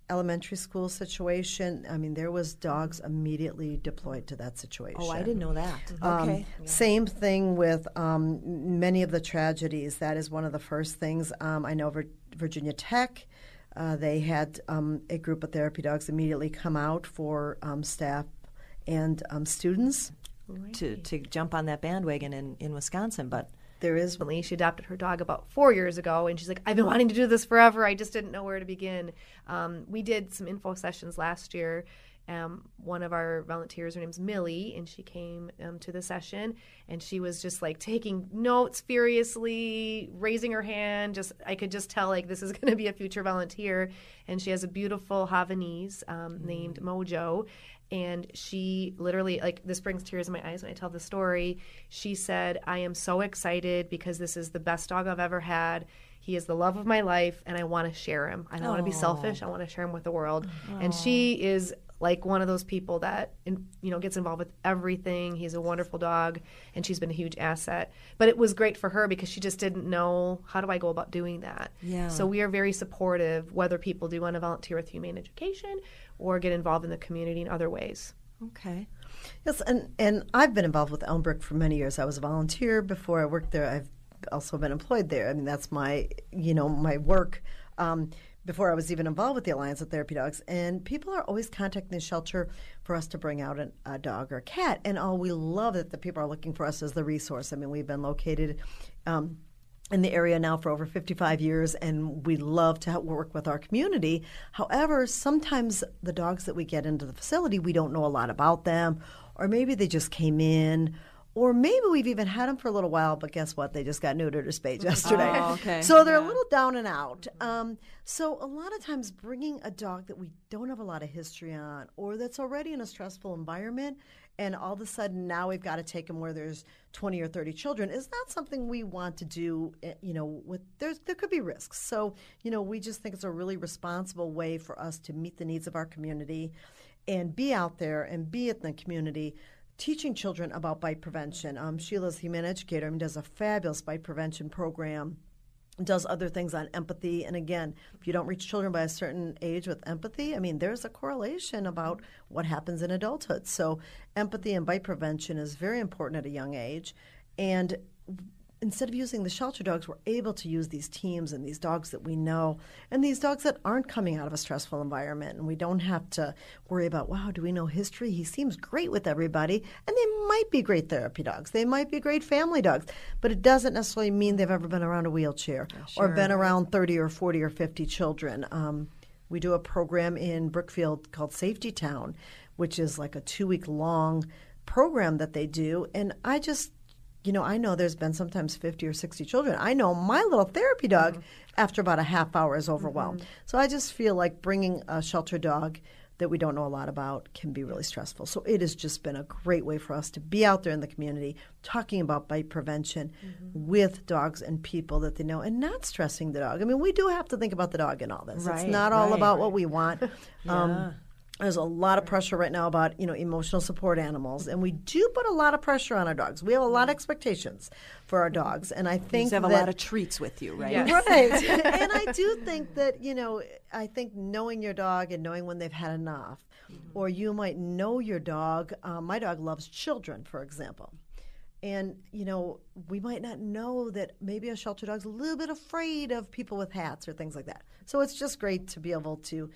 elementary 0.10 0.58
school 0.58 0.90
situation, 0.90 1.86
I 1.90 1.98
mean, 1.98 2.14
there 2.14 2.30
was 2.30 2.54
dogs 2.54 3.00
immediately 3.00 3.78
deployed 3.78 4.28
to 4.28 4.36
that 4.36 4.58
situation. 4.60 4.98
oh, 5.02 5.10
I 5.10 5.20
didn't 5.20 5.40
know 5.40 5.54
that. 5.54 5.94
Um, 6.02 6.30
Okay. 6.30 6.46
Same 6.66 7.06
thing 7.06 7.56
with 7.56 7.88
um, 7.98 8.42
many 8.80 9.02
of 9.02 9.12
the 9.12 9.22
tragedies. 9.22 9.98
That 9.98 10.18
is 10.18 10.30
one 10.30 10.44
of 10.46 10.52
the 10.52 10.60
first 10.60 10.96
things. 10.96 11.32
Um, 11.40 11.66
I 11.66 11.74
know 11.74 11.90
Vir- 11.90 12.06
Virginia 12.36 12.74
Tech, 12.74 13.26
uh, 13.76 13.96
they 13.96 14.20
had 14.20 14.60
um, 14.68 15.02
a 15.10 15.18
group 15.18 15.44
of 15.44 15.52
therapy 15.52 15.82
dogs 15.82 16.08
immediately 16.10 16.50
come 16.50 16.76
out 16.78 17.08
for 17.08 17.58
um, 17.62 17.82
staff 17.82 18.26
and 18.88 19.24
um, 19.32 19.46
students. 19.46 20.12
To, 20.74 20.98
to 20.98 21.20
jump 21.20 21.54
on 21.54 21.66
that 21.66 21.82
bandwagon 21.82 22.34
in, 22.34 22.56
in 22.60 22.74
Wisconsin, 22.74 23.30
but 23.30 23.50
There 23.80 23.96
is 23.98 24.16
recently. 24.16 24.42
She 24.42 24.56
adopted 24.56 24.86
her 24.88 24.98
dog 24.98 25.22
about 25.22 25.50
four 25.50 25.74
years 25.74 25.98
ago, 25.98 26.28
and 26.28 26.40
she's 26.40 26.48
like, 26.48 26.62
I've 26.66 26.76
been 26.76 26.86
wanting 26.86 27.10
to 27.10 27.16
do 27.16 27.28
this 27.28 27.46
forever. 27.46 27.86
I 27.86 27.94
just 27.94 28.14
didn't 28.14 28.32
know 28.32 28.44
where 28.44 28.60
to 28.60 28.66
begin. 28.66 29.12
Um, 29.48 29.86
we 29.88 30.02
did 30.02 30.34
some 30.34 30.48
info 30.48 30.74
sessions 30.74 31.18
last 31.18 31.54
year. 31.54 31.86
Um, 32.28 32.68
one 32.78 33.04
of 33.04 33.14
our 33.14 33.44
volunteers, 33.44 33.94
her 33.94 34.02
name's 34.02 34.20
Millie, 34.20 34.74
and 34.76 34.90
she 34.90 35.04
came 35.04 35.52
um, 35.64 35.78
to 35.80 35.92
the 35.92 36.02
session, 36.02 36.56
and 36.90 37.02
she 37.02 37.20
was 37.20 37.40
just 37.40 37.62
like 37.62 37.78
taking 37.78 38.28
notes 38.34 38.82
furiously, 38.82 40.10
raising 40.12 40.52
her 40.52 40.64
hand. 40.64 41.14
Just 41.14 41.34
I 41.46 41.54
could 41.54 41.70
just 41.70 41.92
tell 41.92 42.08
like 42.08 42.28
this 42.28 42.42
is 42.42 42.52
going 42.58 42.72
to 42.72 42.76
be 42.76 42.88
a 42.88 42.94
future 42.94 43.22
volunteer. 43.22 43.92
And 44.28 44.42
she 44.42 44.50
has 44.50 44.64
a 44.64 44.68
beautiful 44.68 45.28
Havanese 45.28 46.02
um, 46.08 46.44
named 46.44 46.80
Mojo, 46.82 47.46
and 47.92 48.28
she 48.34 48.94
literally 48.98 49.40
like 49.42 49.62
this 49.64 49.80
brings 49.80 50.04
tears 50.04 50.28
in 50.28 50.34
my 50.34 50.48
eyes 50.48 50.64
when 50.64 50.72
I 50.72 50.76
tell 50.76 50.90
the 50.90 51.00
story. 51.00 51.60
She 51.90 52.16
said, 52.16 52.60
"I 52.66 52.80
am 52.80 52.96
so 52.96 53.22
excited 53.22 53.90
because 53.90 54.18
this 54.18 54.38
is 54.38 54.50
the 54.50 54.60
best 54.60 54.90
dog 54.90 55.08
I've 55.08 55.20
ever 55.20 55.40
had. 55.40 55.86
He 56.20 56.36
is 56.36 56.46
the 56.46 56.56
love 56.56 56.76
of 56.76 56.88
my 56.88 57.02
life, 57.02 57.44
and 57.46 57.56
I 57.58 57.66
want 57.66 57.88
to 57.88 57.94
share 57.94 58.30
him. 58.30 58.48
I 58.50 58.58
don't 58.58 58.68
want 58.68 58.80
to 58.80 58.84
be 58.84 58.92
selfish. 58.92 59.44
I 59.44 59.46
want 59.48 59.62
to 59.62 59.70
share 59.70 59.86
him 59.86 59.92
with 59.92 60.04
the 60.04 60.12
world." 60.12 60.48
And 60.82 60.94
she 60.94 61.34
is 61.34 61.74
like 62.02 62.26
one 62.26 62.42
of 62.42 62.48
those 62.48 62.64
people 62.64 63.00
that 63.00 63.34
in, 63.46 63.66
you 63.82 63.90
know 63.90 64.00
gets 64.00 64.18
involved 64.18 64.40
with 64.40 64.52
everything. 64.64 65.36
He's 65.36 65.54
a 65.54 65.62
wonderful 65.62 65.98
dog, 65.98 66.40
and 66.74 66.86
she's 66.86 67.00
been 67.00 67.10
a 67.10 67.14
huge 67.14 67.38
asset. 67.38 67.94
But 68.18 68.28
it 68.28 68.38
was 68.38 68.54
great 68.54 68.76
for 68.76 68.90
her 68.90 69.08
because 69.08 69.30
she 69.30 69.40
just 69.40 69.60
didn't 69.60 69.90
know 69.90 70.42
how 70.46 70.62
do 70.62 70.70
I 70.70 70.78
go 70.78 70.90
about 70.90 71.12
doing 71.12 71.42
that. 71.42 71.72
Yeah. 71.82 72.10
So 72.10 72.26
we 72.26 72.42
are 72.42 72.50
very 72.50 72.74
supportive 72.74 73.54
whether 73.54 73.78
people 73.78 74.08
do 74.08 74.20
want 74.22 74.34
to 74.34 74.40
volunteer 74.40 74.78
with 74.78 74.90
Humane 74.90 75.18
Education 75.18 75.80
or 76.18 76.40
get 76.40 76.52
involved 76.52 76.86
in 76.86 76.92
the 76.92 76.98
community 76.98 77.42
in 77.42 77.50
other 77.50 77.70
ways. 77.70 78.14
okay. 78.44 78.88
Yes, 79.46 79.62
and, 79.62 79.94
and 79.98 80.30
I've 80.34 80.54
been 80.54 80.66
involved 80.66 80.92
with 80.92 81.02
Elmbrook 81.02 81.42
for 81.42 81.56
many 81.56 81.78
years. 81.78 81.98
I 82.00 82.06
was 82.06 82.18
a 82.18 82.22
volunteer 82.22 82.82
before 82.82 83.22
I 83.22 83.26
worked 83.26 83.52
there. 83.52 83.68
I've 83.68 83.90
also 84.32 84.58
been 84.58 84.72
employed 84.72 85.10
there. 85.10 85.30
I 85.30 85.34
mean, 85.34 85.46
that's 85.46 85.72
my, 85.72 86.10
you 86.32 86.54
know, 86.54 86.70
my 86.70 86.98
work. 86.98 87.42
Um, 87.78 88.12
before 88.46 88.72
I 88.72 88.76
was 88.76 88.92
even 88.92 89.08
involved 89.08 89.36
with 89.36 89.44
the 89.44 89.52
Alliance 89.52 89.82
of 89.82 89.90
Therapy 89.90 90.14
Dogs, 90.14 90.40
and 90.48 90.86
people 90.86 91.12
are 91.14 91.24
always 91.24 91.50
contacting 91.50 91.98
the 91.98 92.00
shelter 92.00 92.50
for 92.84 92.96
us 92.96 93.08
to 93.08 93.18
bring 93.18 93.42
out 93.42 93.60
an, 93.60 93.72
a 93.86 93.98
dog 93.98 94.32
or 94.32 94.38
a 94.38 94.42
cat, 94.42 94.80
and 94.86 95.00
oh, 95.00 95.16
we 95.16 95.32
love 95.32 95.74
that 95.74 95.90
the 95.90 95.98
people 95.98 96.22
are 96.22 96.28
looking 96.28 96.54
for 96.54 96.66
us 96.66 96.84
as 96.84 96.94
the 96.94 97.04
resource. 97.04 97.52
I 97.52 97.56
mean, 97.56 97.72
we've 97.72 97.88
been 97.88 98.04
located 98.04 98.60
um, 99.08 99.38
in 99.92 100.02
the 100.02 100.12
area 100.12 100.40
now 100.40 100.58
for 100.58 100.72
over 100.72 100.86
55 100.86 101.42
years, 101.42 101.76
and 101.76 102.26
we 102.26 102.38
love 102.38 102.80
to 102.82 103.00
work 103.00 103.34
with 103.34 103.48
our 103.48 103.60
community. 103.60 104.24
However, 104.54 105.06
sometimes 105.06 105.84
the 106.02 106.14
dogs 106.14 106.46
that 106.46 106.56
we 106.56 106.66
get 106.66 106.86
into 106.86 107.06
the 107.06 107.14
facility, 107.14 107.60
we 107.60 107.74
don't 107.74 107.94
know 107.94 108.06
a 108.06 108.08
lot 108.08 108.30
about 108.30 108.66
them, 108.66 109.00
or 109.36 109.48
maybe 109.48 109.76
they 109.76 109.88
just 109.88 110.10
came 110.10 110.40
in. 110.40 110.96
Or 111.36 111.54
maybe 111.54 111.82
we've 111.92 112.08
even 112.08 112.28
had 112.28 112.48
them 112.48 112.56
for 112.56 112.70
a 112.70 112.72
little 112.72 112.90
while, 112.90 113.18
but 113.18 113.34
guess 113.34 113.58
what? 113.58 113.74
They 113.74 113.84
just 113.84 114.02
got 114.02 114.16
neutered 114.16 114.48
or 114.48 114.54
spayed 114.54 114.82
yesterday. 114.86 115.34
Oh, 115.36 115.54
okay. 115.56 115.82
So 115.82 116.06
they're 116.06 116.16
a 116.16 116.22
little 116.22 116.46
down 116.50 116.78
and 116.78 116.88
out. 116.88 117.28
Um, 117.42 117.78
so 118.06 118.38
a 118.40 118.48
lot 118.48 118.74
of 118.74 118.82
times, 118.82 119.12
bringing 119.12 119.60
a 119.64 119.70
dog 119.70 120.08
that 120.08 120.18
we 120.18 120.30
don't 120.50 120.70
have 120.70 120.80
a 120.80 120.84
lot 120.84 121.04
of 121.04 121.10
history 121.10 121.54
on, 121.54 121.90
or 121.98 122.16
that's 122.16 122.40
already 122.40 122.72
in 122.72 122.80
a 122.80 122.86
stressful 122.86 123.34
environment, 123.34 123.98
and 124.38 124.56
all 124.56 124.74
of 124.74 124.82
a 124.82 124.86
sudden 124.86 125.28
now 125.28 125.50
we've 125.50 125.62
got 125.64 125.78
to 125.78 125.84
take 125.84 126.08
them 126.08 126.20
where 126.20 126.34
there's 126.34 126.66
20 126.94 127.22
or 127.22 127.28
30 127.28 127.54
children, 127.54 127.90
is 127.90 128.10
not 128.12 128.32
something 128.32 128.68
we 128.68 128.84
want 128.84 129.18
to 129.18 129.26
do. 129.26 129.74
eh, 129.84 129.94
You 130.02 130.14
know, 130.14 130.26
with 130.46 130.62
there's 130.80 131.00
there 131.00 131.16
could 131.16 131.30
be 131.30 131.42
risks. 131.42 131.80
So 131.80 132.16
you 132.44 132.52
know, 132.52 132.62
we 132.62 132.80
just 132.80 133.02
think 133.02 133.16
it's 133.16 133.24
a 133.24 133.32
really 133.32 133.58
responsible 133.58 134.32
way 134.32 134.58
for 134.58 134.80
us 134.80 135.00
to 135.00 135.14
meet 135.14 135.38
the 135.38 135.46
needs 135.46 135.68
of 135.68 135.76
our 135.76 135.86
community, 135.86 136.52
and 137.08 137.36
be 137.36 137.54
out 137.54 137.78
there 137.78 138.04
and 138.04 138.30
be 138.32 138.50
in 138.50 138.60
the 138.62 138.74
community 138.74 139.36
teaching 139.78 140.14
children 140.14 140.52
about 140.54 140.80
bite 140.80 141.02
prevention. 141.02 141.58
Um, 141.58 141.78
Sheila's 141.78 142.18
humane 142.18 142.46
educator 142.46 142.88
and 142.88 143.00
does 143.00 143.18
a 143.18 143.22
fabulous 143.22 143.82
bite 143.82 144.04
prevention 144.04 144.50
program. 144.50 145.18
Does 145.84 146.06
other 146.06 146.30
things 146.30 146.54
on 146.54 146.70
empathy, 146.74 147.26
and 147.26 147.36
again, 147.36 147.76
if 148.00 148.08
you 148.08 148.14
don't 148.14 148.28
reach 148.28 148.48
children 148.48 148.72
by 148.72 148.84
a 148.84 148.90
certain 148.90 149.38
age 149.42 149.68
with 149.68 149.86
empathy, 149.86 150.34
I 150.34 150.40
mean, 150.40 150.60
there's 150.60 150.86
a 150.86 150.90
correlation 150.90 151.66
about 151.66 152.02
what 152.30 152.46
happens 152.46 152.82
in 152.82 152.92
adulthood. 152.92 153.46
So, 153.46 153.80
empathy 154.16 154.54
and 154.54 154.66
bite 154.66 154.84
prevention 154.84 155.38
is 155.38 155.56
very 155.56 155.82
important 155.82 156.18
at 156.18 156.26
a 156.26 156.30
young 156.30 156.54
age, 156.54 156.96
and 157.38 157.76
instead 158.66 158.90
of 158.90 158.96
using 158.96 159.24
the 159.24 159.30
shelter 159.30 159.64
dogs, 159.64 159.88
we're 159.88 159.96
able 160.08 160.34
to 160.34 160.50
use 160.50 160.68
these 160.70 160.90
teams 160.90 161.32
and 161.32 161.46
these 161.46 161.60
dogs 161.60 161.92
that 161.92 162.04
we 162.04 162.16
know 162.16 162.58
and 162.90 163.04
these 163.04 163.20
dogs 163.20 163.44
that 163.44 163.58
aren't 163.64 163.88
coming 163.88 164.18
out 164.18 164.26
of 164.26 164.34
a 164.34 164.38
stressful 164.38 164.82
environment. 164.82 165.38
And 165.38 165.46
we 165.46 165.56
don't 165.56 165.80
have 165.80 166.10
to 166.12 166.34
worry 166.68 166.88
about, 166.88 167.08
wow, 167.08 167.30
do 167.32 167.44
we 167.44 167.52
know 167.52 167.68
history? 167.68 168.10
He 168.10 168.24
seems 168.24 168.58
great 168.58 168.92
with 168.92 169.06
everybody. 169.06 169.64
And 169.88 169.96
they 169.96 170.28
might 170.28 170.50
be 170.50 170.64
great 170.64 170.90
therapy 170.90 171.22
dogs, 171.22 171.52
they 171.52 171.64
might 171.64 171.92
be 171.92 172.00
great 172.00 172.24
family 172.24 172.62
dogs, 172.62 172.88
but 173.22 173.32
it 173.32 173.44
doesn't 173.44 173.74
necessarily 173.74 174.12
mean 174.12 174.36
they've 174.36 174.50
ever 174.50 174.68
been 174.68 174.84
around 174.84 175.06
a 175.06 175.12
wheelchair 175.12 175.68
or 175.96 176.08
been 176.10 176.32
around 176.32 176.72
30 176.72 176.98
or 176.98 177.08
40 177.08 177.44
or 177.44 177.50
50 177.50 177.86
children. 177.86 178.46
Um, 178.52 178.90
we 179.30 179.40
do 179.40 179.54
a 179.54 179.60
program 179.60 180.18
in 180.18 180.50
Brookfield 180.50 181.12
called 181.12 181.34
Safety 181.34 181.72
Town, 181.72 182.16
which 182.56 182.80
is 182.80 182.98
like 182.98 183.16
a 183.16 183.22
two 183.22 183.46
week 183.46 183.68
long 183.68 184.26
program 184.66 185.18
that 185.18 185.34
they 185.34 185.46
do. 185.46 185.86
And 185.94 186.14
I 186.24 186.40
just, 186.40 186.72
you 187.26 187.34
know, 187.34 187.44
I 187.44 187.58
know 187.58 187.76
there's 187.76 187.96
been 187.96 188.14
sometimes 188.14 188.56
50 188.56 188.88
or 188.88 188.94
60 188.94 189.26
children. 189.26 189.56
I 189.60 189.74
know 189.74 189.94
my 189.94 190.22
little 190.24 190.46
therapy 190.46 190.88
dog, 190.88 191.14
mm-hmm. 191.14 191.22
after 191.58 191.82
about 191.82 192.00
a 192.00 192.04
half 192.04 192.36
hour, 192.36 192.56
is 192.56 192.70
overwhelmed. 192.70 193.22
Mm-hmm. 193.22 193.30
So 193.46 193.58
I 193.58 193.68
just 193.68 193.94
feel 193.94 194.16
like 194.16 194.42
bringing 194.42 194.84
a 194.88 195.02
shelter 195.02 195.38
dog 195.38 195.80
that 196.18 196.30
we 196.30 196.38
don't 196.38 196.56
know 196.56 196.66
a 196.66 196.68
lot 196.68 196.88
about 196.88 197.28
can 197.34 197.52
be 197.52 197.64
really 197.64 197.84
stressful. 197.84 198.26
So 198.26 198.42
it 198.44 198.62
has 198.62 198.74
just 198.74 199.04
been 199.04 199.18
a 199.18 199.24
great 199.24 199.66
way 199.66 199.78
for 199.78 199.94
us 199.94 200.10
to 200.12 200.22
be 200.22 200.46
out 200.46 200.64
there 200.64 200.72
in 200.72 200.80
the 200.80 200.88
community 200.88 201.36
talking 201.62 202.00
about 202.00 202.30
bite 202.30 202.50
prevention 202.50 203.12
mm-hmm. 203.26 203.68
with 203.68 204.06
dogs 204.06 204.42
and 204.42 204.64
people 204.64 205.02
that 205.02 205.16
they 205.16 205.26
know 205.26 205.42
and 205.42 205.60
not 205.60 205.86
stressing 205.86 206.32
the 206.32 206.40
dog. 206.40 206.62
I 206.62 206.66
mean, 206.66 206.80
we 206.80 206.94
do 206.94 207.10
have 207.10 207.28
to 207.30 207.38
think 207.38 207.52
about 207.52 207.72
the 207.72 207.78
dog 207.78 208.02
in 208.02 208.12
all 208.12 208.24
this. 208.26 208.44
Right, 208.44 208.62
it's 208.62 208.72
not 208.72 208.94
all 208.94 209.10
right, 209.10 209.18
about 209.18 209.34
right. 209.34 209.42
what 209.42 209.52
we 209.52 209.66
want. 209.66 210.04
yeah. 210.44 210.64
um, 210.64 210.94
there's 211.40 211.58
a 211.58 211.64
lot 211.64 211.98
of 211.98 212.06
pressure 212.06 212.38
right 212.38 212.52
now 212.52 212.66
about 212.68 212.98
you 213.00 213.06
know 213.06 213.14
emotional 213.14 213.60
support 213.62 214.00
animals, 214.00 214.48
and 214.48 214.62
we 214.62 214.72
do 214.72 215.10
put 215.14 215.26
a 215.28 215.34
lot 215.34 215.54
of 215.54 215.62
pressure 215.62 215.96
on 215.96 216.08
our 216.08 216.14
dogs. 216.14 216.42
We 216.42 216.54
have 216.54 216.62
a 216.62 216.68
lot 216.68 216.84
of 216.84 216.90
expectations 216.92 217.70
for 218.06 218.22
our 218.22 218.30
dogs, 218.30 218.72
and 218.72 218.88
I 218.88 218.98
think 218.98 219.32
you 219.32 219.36
have 219.36 219.44
that, 219.44 219.52
a 219.52 219.54
lot 219.54 219.70
of 219.70 219.76
treats 219.76 220.20
with 220.20 220.42
you, 220.42 220.56
right? 220.56 220.72
Yes. 220.72 221.06
Right. 221.08 221.66
and 221.66 221.92
I 221.92 222.12
do 222.14 222.36
think 222.46 222.76
that 222.76 223.02
you 223.02 223.16
know, 223.16 223.42
I 223.74 223.88
think 223.88 224.16
knowing 224.16 224.62
your 224.62 224.74
dog 224.74 225.12
and 225.12 225.22
knowing 225.22 225.46
when 225.46 225.60
they've 225.60 225.72
had 225.72 225.94
enough, 225.94 226.46
mm-hmm. 226.72 226.98
or 226.98 227.10
you 227.10 227.34
might 227.34 227.58
know 227.58 228.00
your 228.00 228.20
dog. 228.20 228.74
Um, 228.84 229.04
my 229.04 229.20
dog 229.20 229.42
loves 229.42 229.68
children, 229.68 230.24
for 230.24 230.42
example. 230.42 230.94
And, 231.64 231.96
you 232.12 232.26
know, 232.26 232.60
we 232.90 233.00
might 233.00 233.24
not 233.24 233.40
know 233.40 233.90
that 233.90 234.12
maybe 234.22 234.50
a 234.50 234.56
shelter 234.56 234.86
dog's 234.86 235.06
a 235.06 235.10
little 235.10 235.36
bit 235.36 235.50
afraid 235.50 236.12
of 236.12 236.30
people 236.30 236.60
with 236.60 236.72
hats 236.72 237.08
or 237.08 237.14
things 237.14 237.36
like 237.36 237.48
that. 237.48 237.64
So 237.88 238.02
it's 238.02 238.14
just 238.14 238.40
great 238.40 238.68
to 238.68 238.80
be 238.80 238.92
able 238.92 239.18
to 239.18 239.50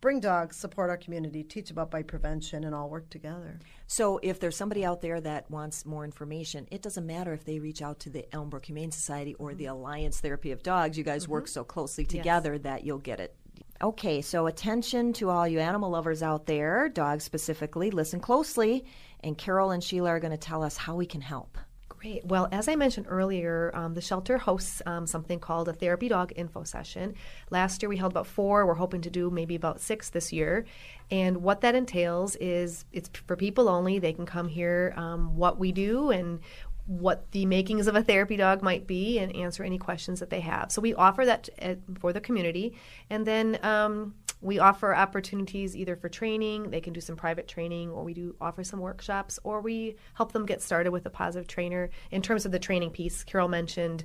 bring 0.00 0.20
dogs, 0.20 0.56
support 0.56 0.90
our 0.90 0.96
community, 0.96 1.42
teach 1.42 1.70
about 1.70 1.90
bite 1.90 2.06
prevention, 2.06 2.64
and 2.64 2.74
all 2.74 2.88
work 2.88 3.08
together. 3.10 3.58
So, 3.86 4.18
if 4.22 4.40
there's 4.40 4.56
somebody 4.56 4.84
out 4.84 5.00
there 5.00 5.20
that 5.20 5.50
wants 5.50 5.84
more 5.84 6.04
information, 6.04 6.66
it 6.70 6.82
doesn't 6.82 7.06
matter 7.06 7.32
if 7.32 7.44
they 7.44 7.58
reach 7.58 7.82
out 7.82 7.98
to 8.00 8.10
the 8.10 8.26
Elmbrook 8.32 8.66
Humane 8.66 8.92
Society 8.92 9.34
or 9.34 9.54
the 9.54 9.66
Alliance 9.66 10.20
Therapy 10.20 10.52
of 10.52 10.62
Dogs. 10.62 10.96
You 10.96 11.04
guys 11.04 11.24
mm-hmm. 11.24 11.32
work 11.32 11.48
so 11.48 11.64
closely 11.64 12.04
together 12.04 12.54
yes. 12.54 12.62
that 12.62 12.84
you'll 12.84 12.98
get 12.98 13.20
it. 13.20 13.34
Okay, 13.82 14.20
so 14.20 14.46
attention 14.46 15.12
to 15.14 15.30
all 15.30 15.48
you 15.48 15.58
animal 15.58 15.90
lovers 15.90 16.22
out 16.22 16.44
there, 16.44 16.88
dogs 16.90 17.24
specifically, 17.24 17.90
listen 17.90 18.20
closely, 18.20 18.84
and 19.20 19.38
Carol 19.38 19.70
and 19.70 19.82
Sheila 19.82 20.10
are 20.10 20.20
going 20.20 20.32
to 20.32 20.36
tell 20.36 20.62
us 20.62 20.76
how 20.76 20.96
we 20.96 21.06
can 21.06 21.22
help. 21.22 21.56
Great. 22.00 22.24
Well, 22.24 22.48
as 22.50 22.66
I 22.66 22.76
mentioned 22.76 23.08
earlier, 23.10 23.70
um, 23.74 23.92
the 23.92 24.00
shelter 24.00 24.38
hosts 24.38 24.80
um, 24.86 25.06
something 25.06 25.38
called 25.38 25.68
a 25.68 25.74
therapy 25.74 26.08
dog 26.08 26.32
info 26.34 26.64
session. 26.64 27.14
Last 27.50 27.82
year 27.82 27.90
we 27.90 27.98
held 27.98 28.12
about 28.12 28.26
four. 28.26 28.64
We're 28.64 28.72
hoping 28.72 29.02
to 29.02 29.10
do 29.10 29.30
maybe 29.30 29.54
about 29.54 29.82
six 29.82 30.08
this 30.08 30.32
year. 30.32 30.64
And 31.10 31.42
what 31.42 31.60
that 31.60 31.74
entails 31.74 32.36
is 32.36 32.86
it's 32.90 33.10
for 33.26 33.36
people 33.36 33.68
only. 33.68 33.98
They 33.98 34.14
can 34.14 34.24
come 34.24 34.48
hear 34.48 34.94
um, 34.96 35.36
what 35.36 35.58
we 35.58 35.72
do 35.72 36.10
and 36.10 36.40
what 36.86 37.30
the 37.32 37.44
makings 37.44 37.86
of 37.86 37.94
a 37.94 38.02
therapy 38.02 38.36
dog 38.36 38.62
might 38.62 38.86
be 38.86 39.18
and 39.18 39.36
answer 39.36 39.62
any 39.62 39.76
questions 39.76 40.20
that 40.20 40.30
they 40.30 40.40
have. 40.40 40.72
So 40.72 40.80
we 40.80 40.94
offer 40.94 41.26
that 41.26 41.44
to, 41.44 41.72
uh, 41.72 41.74
for 41.98 42.14
the 42.14 42.20
community. 42.20 42.74
And 43.10 43.26
then 43.26 43.58
um, 43.62 44.14
we 44.40 44.58
offer 44.58 44.94
opportunities 44.94 45.76
either 45.76 45.96
for 45.96 46.08
training, 46.08 46.70
they 46.70 46.80
can 46.80 46.92
do 46.92 47.00
some 47.00 47.16
private 47.16 47.46
training, 47.46 47.90
or 47.90 48.04
we 48.04 48.14
do 48.14 48.34
offer 48.40 48.64
some 48.64 48.80
workshops, 48.80 49.38
or 49.44 49.60
we 49.60 49.96
help 50.14 50.32
them 50.32 50.46
get 50.46 50.62
started 50.62 50.90
with 50.90 51.04
a 51.06 51.10
positive 51.10 51.46
trainer. 51.46 51.90
In 52.10 52.22
terms 52.22 52.46
of 52.46 52.52
the 52.52 52.58
training 52.58 52.90
piece, 52.90 53.22
Carol 53.22 53.48
mentioned 53.48 54.04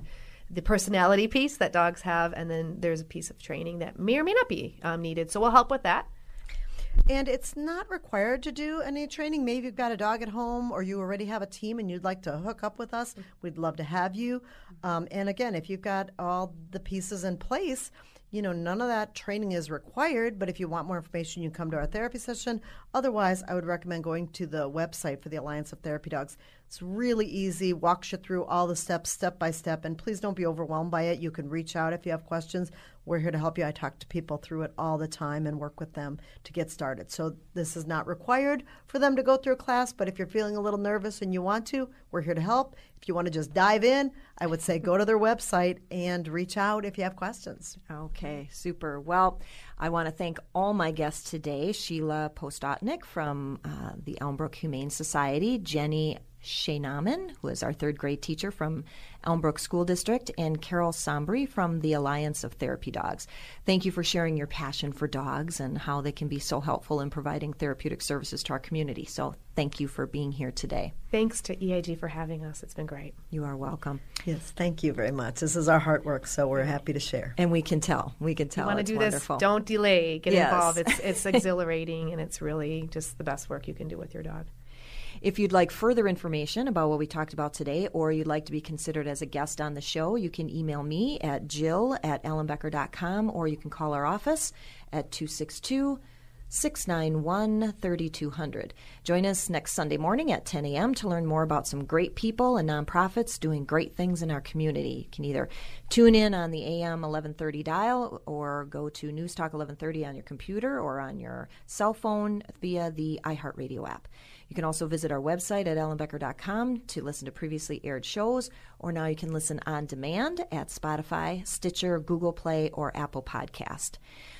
the 0.50 0.62
personality 0.62 1.26
piece 1.26 1.56
that 1.56 1.72
dogs 1.72 2.02
have, 2.02 2.32
and 2.34 2.50
then 2.50 2.76
there's 2.80 3.00
a 3.00 3.04
piece 3.04 3.30
of 3.30 3.38
training 3.38 3.78
that 3.78 3.98
may 3.98 4.18
or 4.18 4.24
may 4.24 4.34
not 4.34 4.48
be 4.48 4.78
um, 4.82 5.02
needed. 5.02 5.30
So 5.30 5.40
we'll 5.40 5.50
help 5.50 5.70
with 5.70 5.82
that. 5.82 6.06
And 7.08 7.28
it's 7.28 7.56
not 7.56 7.88
required 7.90 8.42
to 8.44 8.52
do 8.52 8.80
any 8.80 9.06
training. 9.06 9.44
Maybe 9.44 9.66
you've 9.66 9.76
got 9.76 9.92
a 9.92 9.96
dog 9.96 10.22
at 10.22 10.28
home 10.28 10.72
or 10.72 10.82
you 10.82 10.98
already 10.98 11.26
have 11.26 11.42
a 11.42 11.46
team 11.46 11.78
and 11.78 11.90
you'd 11.90 12.04
like 12.04 12.22
to 12.22 12.38
hook 12.38 12.64
up 12.64 12.78
with 12.78 12.92
us. 12.92 13.14
We'd 13.42 13.58
love 13.58 13.76
to 13.76 13.84
have 13.84 14.16
you. 14.16 14.42
Um, 14.82 15.06
and 15.10 15.28
again, 15.28 15.54
if 15.54 15.70
you've 15.70 15.82
got 15.82 16.10
all 16.18 16.54
the 16.70 16.80
pieces 16.80 17.22
in 17.22 17.36
place, 17.36 17.92
you 18.30 18.42
know, 18.42 18.52
none 18.52 18.80
of 18.80 18.88
that 18.88 19.14
training 19.14 19.52
is 19.52 19.70
required, 19.70 20.38
but 20.38 20.48
if 20.48 20.58
you 20.58 20.68
want 20.68 20.88
more 20.88 20.96
information, 20.96 21.42
you 21.42 21.50
come 21.50 21.70
to 21.70 21.76
our 21.76 21.86
therapy 21.86 22.18
session. 22.18 22.60
Otherwise, 22.92 23.42
I 23.48 23.54
would 23.54 23.64
recommend 23.64 24.04
going 24.04 24.28
to 24.28 24.46
the 24.46 24.68
website 24.68 25.22
for 25.22 25.28
the 25.28 25.36
Alliance 25.36 25.72
of 25.72 25.80
Therapy 25.80 26.10
Dogs. 26.10 26.36
It's 26.66 26.82
really 26.82 27.26
easy, 27.26 27.72
walks 27.72 28.10
you 28.10 28.18
through 28.18 28.44
all 28.44 28.66
the 28.66 28.74
steps, 28.74 29.10
step 29.10 29.38
by 29.38 29.52
step, 29.52 29.84
and 29.84 29.96
please 29.96 30.18
don't 30.18 30.36
be 30.36 30.46
overwhelmed 30.46 30.90
by 30.90 31.02
it. 31.02 31.20
You 31.20 31.30
can 31.30 31.48
reach 31.48 31.76
out 31.76 31.92
if 31.92 32.04
you 32.04 32.10
have 32.10 32.26
questions. 32.26 32.72
We're 33.06 33.20
here 33.20 33.30
to 33.30 33.38
help 33.38 33.56
you. 33.56 33.64
I 33.64 33.70
talk 33.70 33.98
to 34.00 34.06
people 34.06 34.36
through 34.36 34.62
it 34.62 34.74
all 34.76 34.98
the 34.98 35.08
time 35.08 35.46
and 35.46 35.60
work 35.60 35.78
with 35.78 35.94
them 35.94 36.18
to 36.44 36.52
get 36.52 36.70
started. 36.70 37.10
So, 37.10 37.36
this 37.54 37.76
is 37.76 37.86
not 37.86 38.06
required 38.06 38.64
for 38.86 38.98
them 38.98 39.16
to 39.16 39.22
go 39.22 39.36
through 39.36 39.54
a 39.54 39.56
class, 39.56 39.92
but 39.92 40.08
if 40.08 40.18
you're 40.18 40.26
feeling 40.26 40.56
a 40.56 40.60
little 40.60 40.78
nervous 40.78 41.22
and 41.22 41.32
you 41.32 41.40
want 41.40 41.66
to, 41.68 41.88
we're 42.10 42.20
here 42.20 42.34
to 42.34 42.40
help. 42.40 42.76
If 43.00 43.06
you 43.06 43.14
want 43.14 43.26
to 43.26 43.32
just 43.32 43.54
dive 43.54 43.84
in, 43.84 44.10
I 44.38 44.46
would 44.46 44.60
say 44.60 44.78
go 44.78 44.98
to 44.98 45.04
their 45.04 45.18
website 45.18 45.78
and 45.90 46.26
reach 46.26 46.56
out 46.56 46.84
if 46.84 46.98
you 46.98 47.04
have 47.04 47.14
questions. 47.14 47.78
Okay, 47.90 48.48
super. 48.50 49.00
Well, 49.00 49.40
I 49.78 49.88
want 49.88 50.06
to 50.06 50.12
thank 50.12 50.38
all 50.54 50.74
my 50.74 50.90
guests 50.90 51.30
today 51.30 51.70
Sheila 51.72 52.32
Postotnik 52.34 53.04
from 53.04 53.60
uh, 53.64 53.92
the 54.04 54.18
Elmbrook 54.20 54.56
Humane 54.56 54.90
Society, 54.90 55.58
Jenny 55.58 56.18
Scheunemann, 56.46 57.32
who 57.42 57.48
is 57.48 57.62
our 57.62 57.72
third 57.72 57.98
grade 57.98 58.22
teacher 58.22 58.50
from 58.50 58.84
Elmbrook 59.24 59.58
School 59.58 59.84
District, 59.84 60.30
and 60.38 60.62
Carol 60.62 60.92
Sombri 60.92 61.48
from 61.48 61.80
the 61.80 61.92
Alliance 61.92 62.44
of 62.44 62.52
Therapy 62.54 62.90
Dogs. 62.90 63.26
Thank 63.64 63.84
you 63.84 63.90
for 63.90 64.04
sharing 64.04 64.36
your 64.36 64.46
passion 64.46 64.92
for 64.92 65.08
dogs 65.08 65.58
and 65.58 65.76
how 65.76 66.00
they 66.00 66.12
can 66.12 66.28
be 66.28 66.38
so 66.38 66.60
helpful 66.60 67.00
in 67.00 67.10
providing 67.10 67.52
therapeutic 67.52 68.00
services 68.00 68.42
to 68.44 68.52
our 68.52 68.58
community. 68.60 69.04
So, 69.04 69.34
thank 69.56 69.80
you 69.80 69.88
for 69.88 70.06
being 70.06 70.30
here 70.30 70.52
today. 70.52 70.92
Thanks 71.10 71.40
to 71.42 71.56
EIG 71.64 71.98
for 71.98 72.08
having 72.08 72.44
us. 72.44 72.62
It's 72.62 72.74
been 72.74 72.86
great. 72.86 73.14
You 73.30 73.44
are 73.44 73.56
welcome. 73.56 74.00
Yes, 74.24 74.52
thank 74.54 74.82
you 74.82 74.92
very 74.92 75.10
much. 75.10 75.40
This 75.40 75.56
is 75.56 75.68
our 75.68 75.78
heart 75.78 76.04
work, 76.04 76.26
so 76.26 76.46
we're 76.46 76.62
happy 76.62 76.92
to 76.92 77.00
share. 77.00 77.34
And 77.38 77.50
we 77.50 77.62
can 77.62 77.80
tell. 77.80 78.14
We 78.20 78.34
can 78.34 78.48
tell. 78.48 78.64
You 78.64 78.74
want 78.74 78.86
to 78.86 78.92
do 78.92 78.98
wonderful. 78.98 79.36
this? 79.36 79.40
Don't 79.40 79.64
delay. 79.64 80.18
Get 80.20 80.34
yes. 80.34 80.52
involved. 80.52 80.78
It's 80.78 80.98
it's 81.02 81.26
exhilarating 81.26 82.12
and 82.12 82.20
it's 82.20 82.40
really 82.40 82.88
just 82.92 83.18
the 83.18 83.24
best 83.24 83.48
work 83.48 83.66
you 83.66 83.74
can 83.74 83.88
do 83.88 83.98
with 83.98 84.14
your 84.14 84.22
dog. 84.22 84.46
If 85.26 85.40
you'd 85.40 85.50
like 85.50 85.72
further 85.72 86.06
information 86.06 86.68
about 86.68 86.88
what 86.88 87.00
we 87.00 87.08
talked 87.08 87.32
about 87.32 87.52
today, 87.52 87.88
or 87.92 88.12
you'd 88.12 88.28
like 88.28 88.44
to 88.44 88.52
be 88.52 88.60
considered 88.60 89.08
as 89.08 89.22
a 89.22 89.26
guest 89.26 89.60
on 89.60 89.74
the 89.74 89.80
show, 89.80 90.14
you 90.14 90.30
can 90.30 90.48
email 90.48 90.84
me 90.84 91.18
at 91.18 91.48
jill 91.48 91.98
at 92.04 92.22
ellenbecker.com, 92.22 93.32
or 93.34 93.48
you 93.48 93.56
can 93.56 93.68
call 93.68 93.92
our 93.92 94.06
office 94.06 94.52
at 94.92 95.10
262 95.10 95.98
691 96.48 97.72
3200. 97.72 98.72
Join 99.02 99.26
us 99.26 99.50
next 99.50 99.72
Sunday 99.72 99.96
morning 99.96 100.30
at 100.30 100.44
10 100.44 100.64
a.m. 100.64 100.94
to 100.94 101.08
learn 101.08 101.26
more 101.26 101.42
about 101.42 101.66
some 101.66 101.84
great 101.84 102.14
people 102.14 102.56
and 102.56 102.70
nonprofits 102.70 103.40
doing 103.40 103.64
great 103.64 103.96
things 103.96 104.22
in 104.22 104.30
our 104.30 104.40
community. 104.40 105.06
You 105.06 105.10
can 105.10 105.24
either 105.24 105.48
tune 105.88 106.14
in 106.14 106.34
on 106.34 106.52
the 106.52 106.62
AM 106.64 107.00
1130 107.02 107.64
dial 107.64 108.22
or 108.26 108.66
go 108.66 108.88
to 108.90 109.10
News 109.10 109.34
Talk 109.34 109.54
1130 109.54 110.06
on 110.06 110.14
your 110.14 110.22
computer 110.22 110.78
or 110.78 111.00
on 111.00 111.18
your 111.18 111.48
cell 111.66 111.94
phone 111.94 112.44
via 112.60 112.92
the 112.92 113.18
iHeartRadio 113.24 113.88
app. 113.88 114.06
You 114.48 114.54
can 114.54 114.64
also 114.64 114.86
visit 114.86 115.10
our 115.10 115.20
website 115.20 115.66
at 115.66 115.76
ellenbecker.com 115.76 116.82
to 116.88 117.02
listen 117.02 117.26
to 117.26 117.32
previously 117.32 117.80
aired 117.82 118.04
shows, 118.04 118.48
or 118.78 118.92
now 118.92 119.06
you 119.06 119.16
can 119.16 119.32
listen 119.32 119.60
on 119.66 119.86
demand 119.86 120.44
at 120.52 120.68
Spotify, 120.68 121.46
Stitcher, 121.46 121.98
Google 121.98 122.32
Play, 122.32 122.70
or 122.70 122.96
Apple 122.96 123.22
Podcast. 123.22 123.98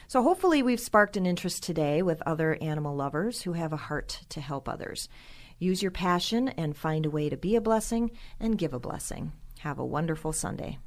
So 0.08 0.22
hopefully 0.22 0.62
we've 0.62 0.80
sparked 0.80 1.16
an 1.16 1.26
interest 1.26 1.62
today 1.62 2.02
with 2.02 2.22
other 2.24 2.56
animal 2.60 2.94
lovers 2.94 3.42
who 3.42 3.54
have 3.54 3.72
a 3.72 3.76
heart 3.76 4.20
to 4.28 4.40
help 4.40 4.68
others. 4.68 5.08
Use 5.58 5.82
your 5.82 5.90
passion 5.90 6.48
and 6.50 6.76
find 6.76 7.06
a 7.06 7.10
way 7.10 7.28
to 7.28 7.36
be 7.36 7.56
a 7.56 7.60
blessing 7.60 8.12
and 8.38 8.58
give 8.58 8.74
a 8.74 8.78
blessing. 8.78 9.32
Have 9.60 9.78
a 9.78 9.84
wonderful 9.84 10.32
Sunday. 10.32 10.78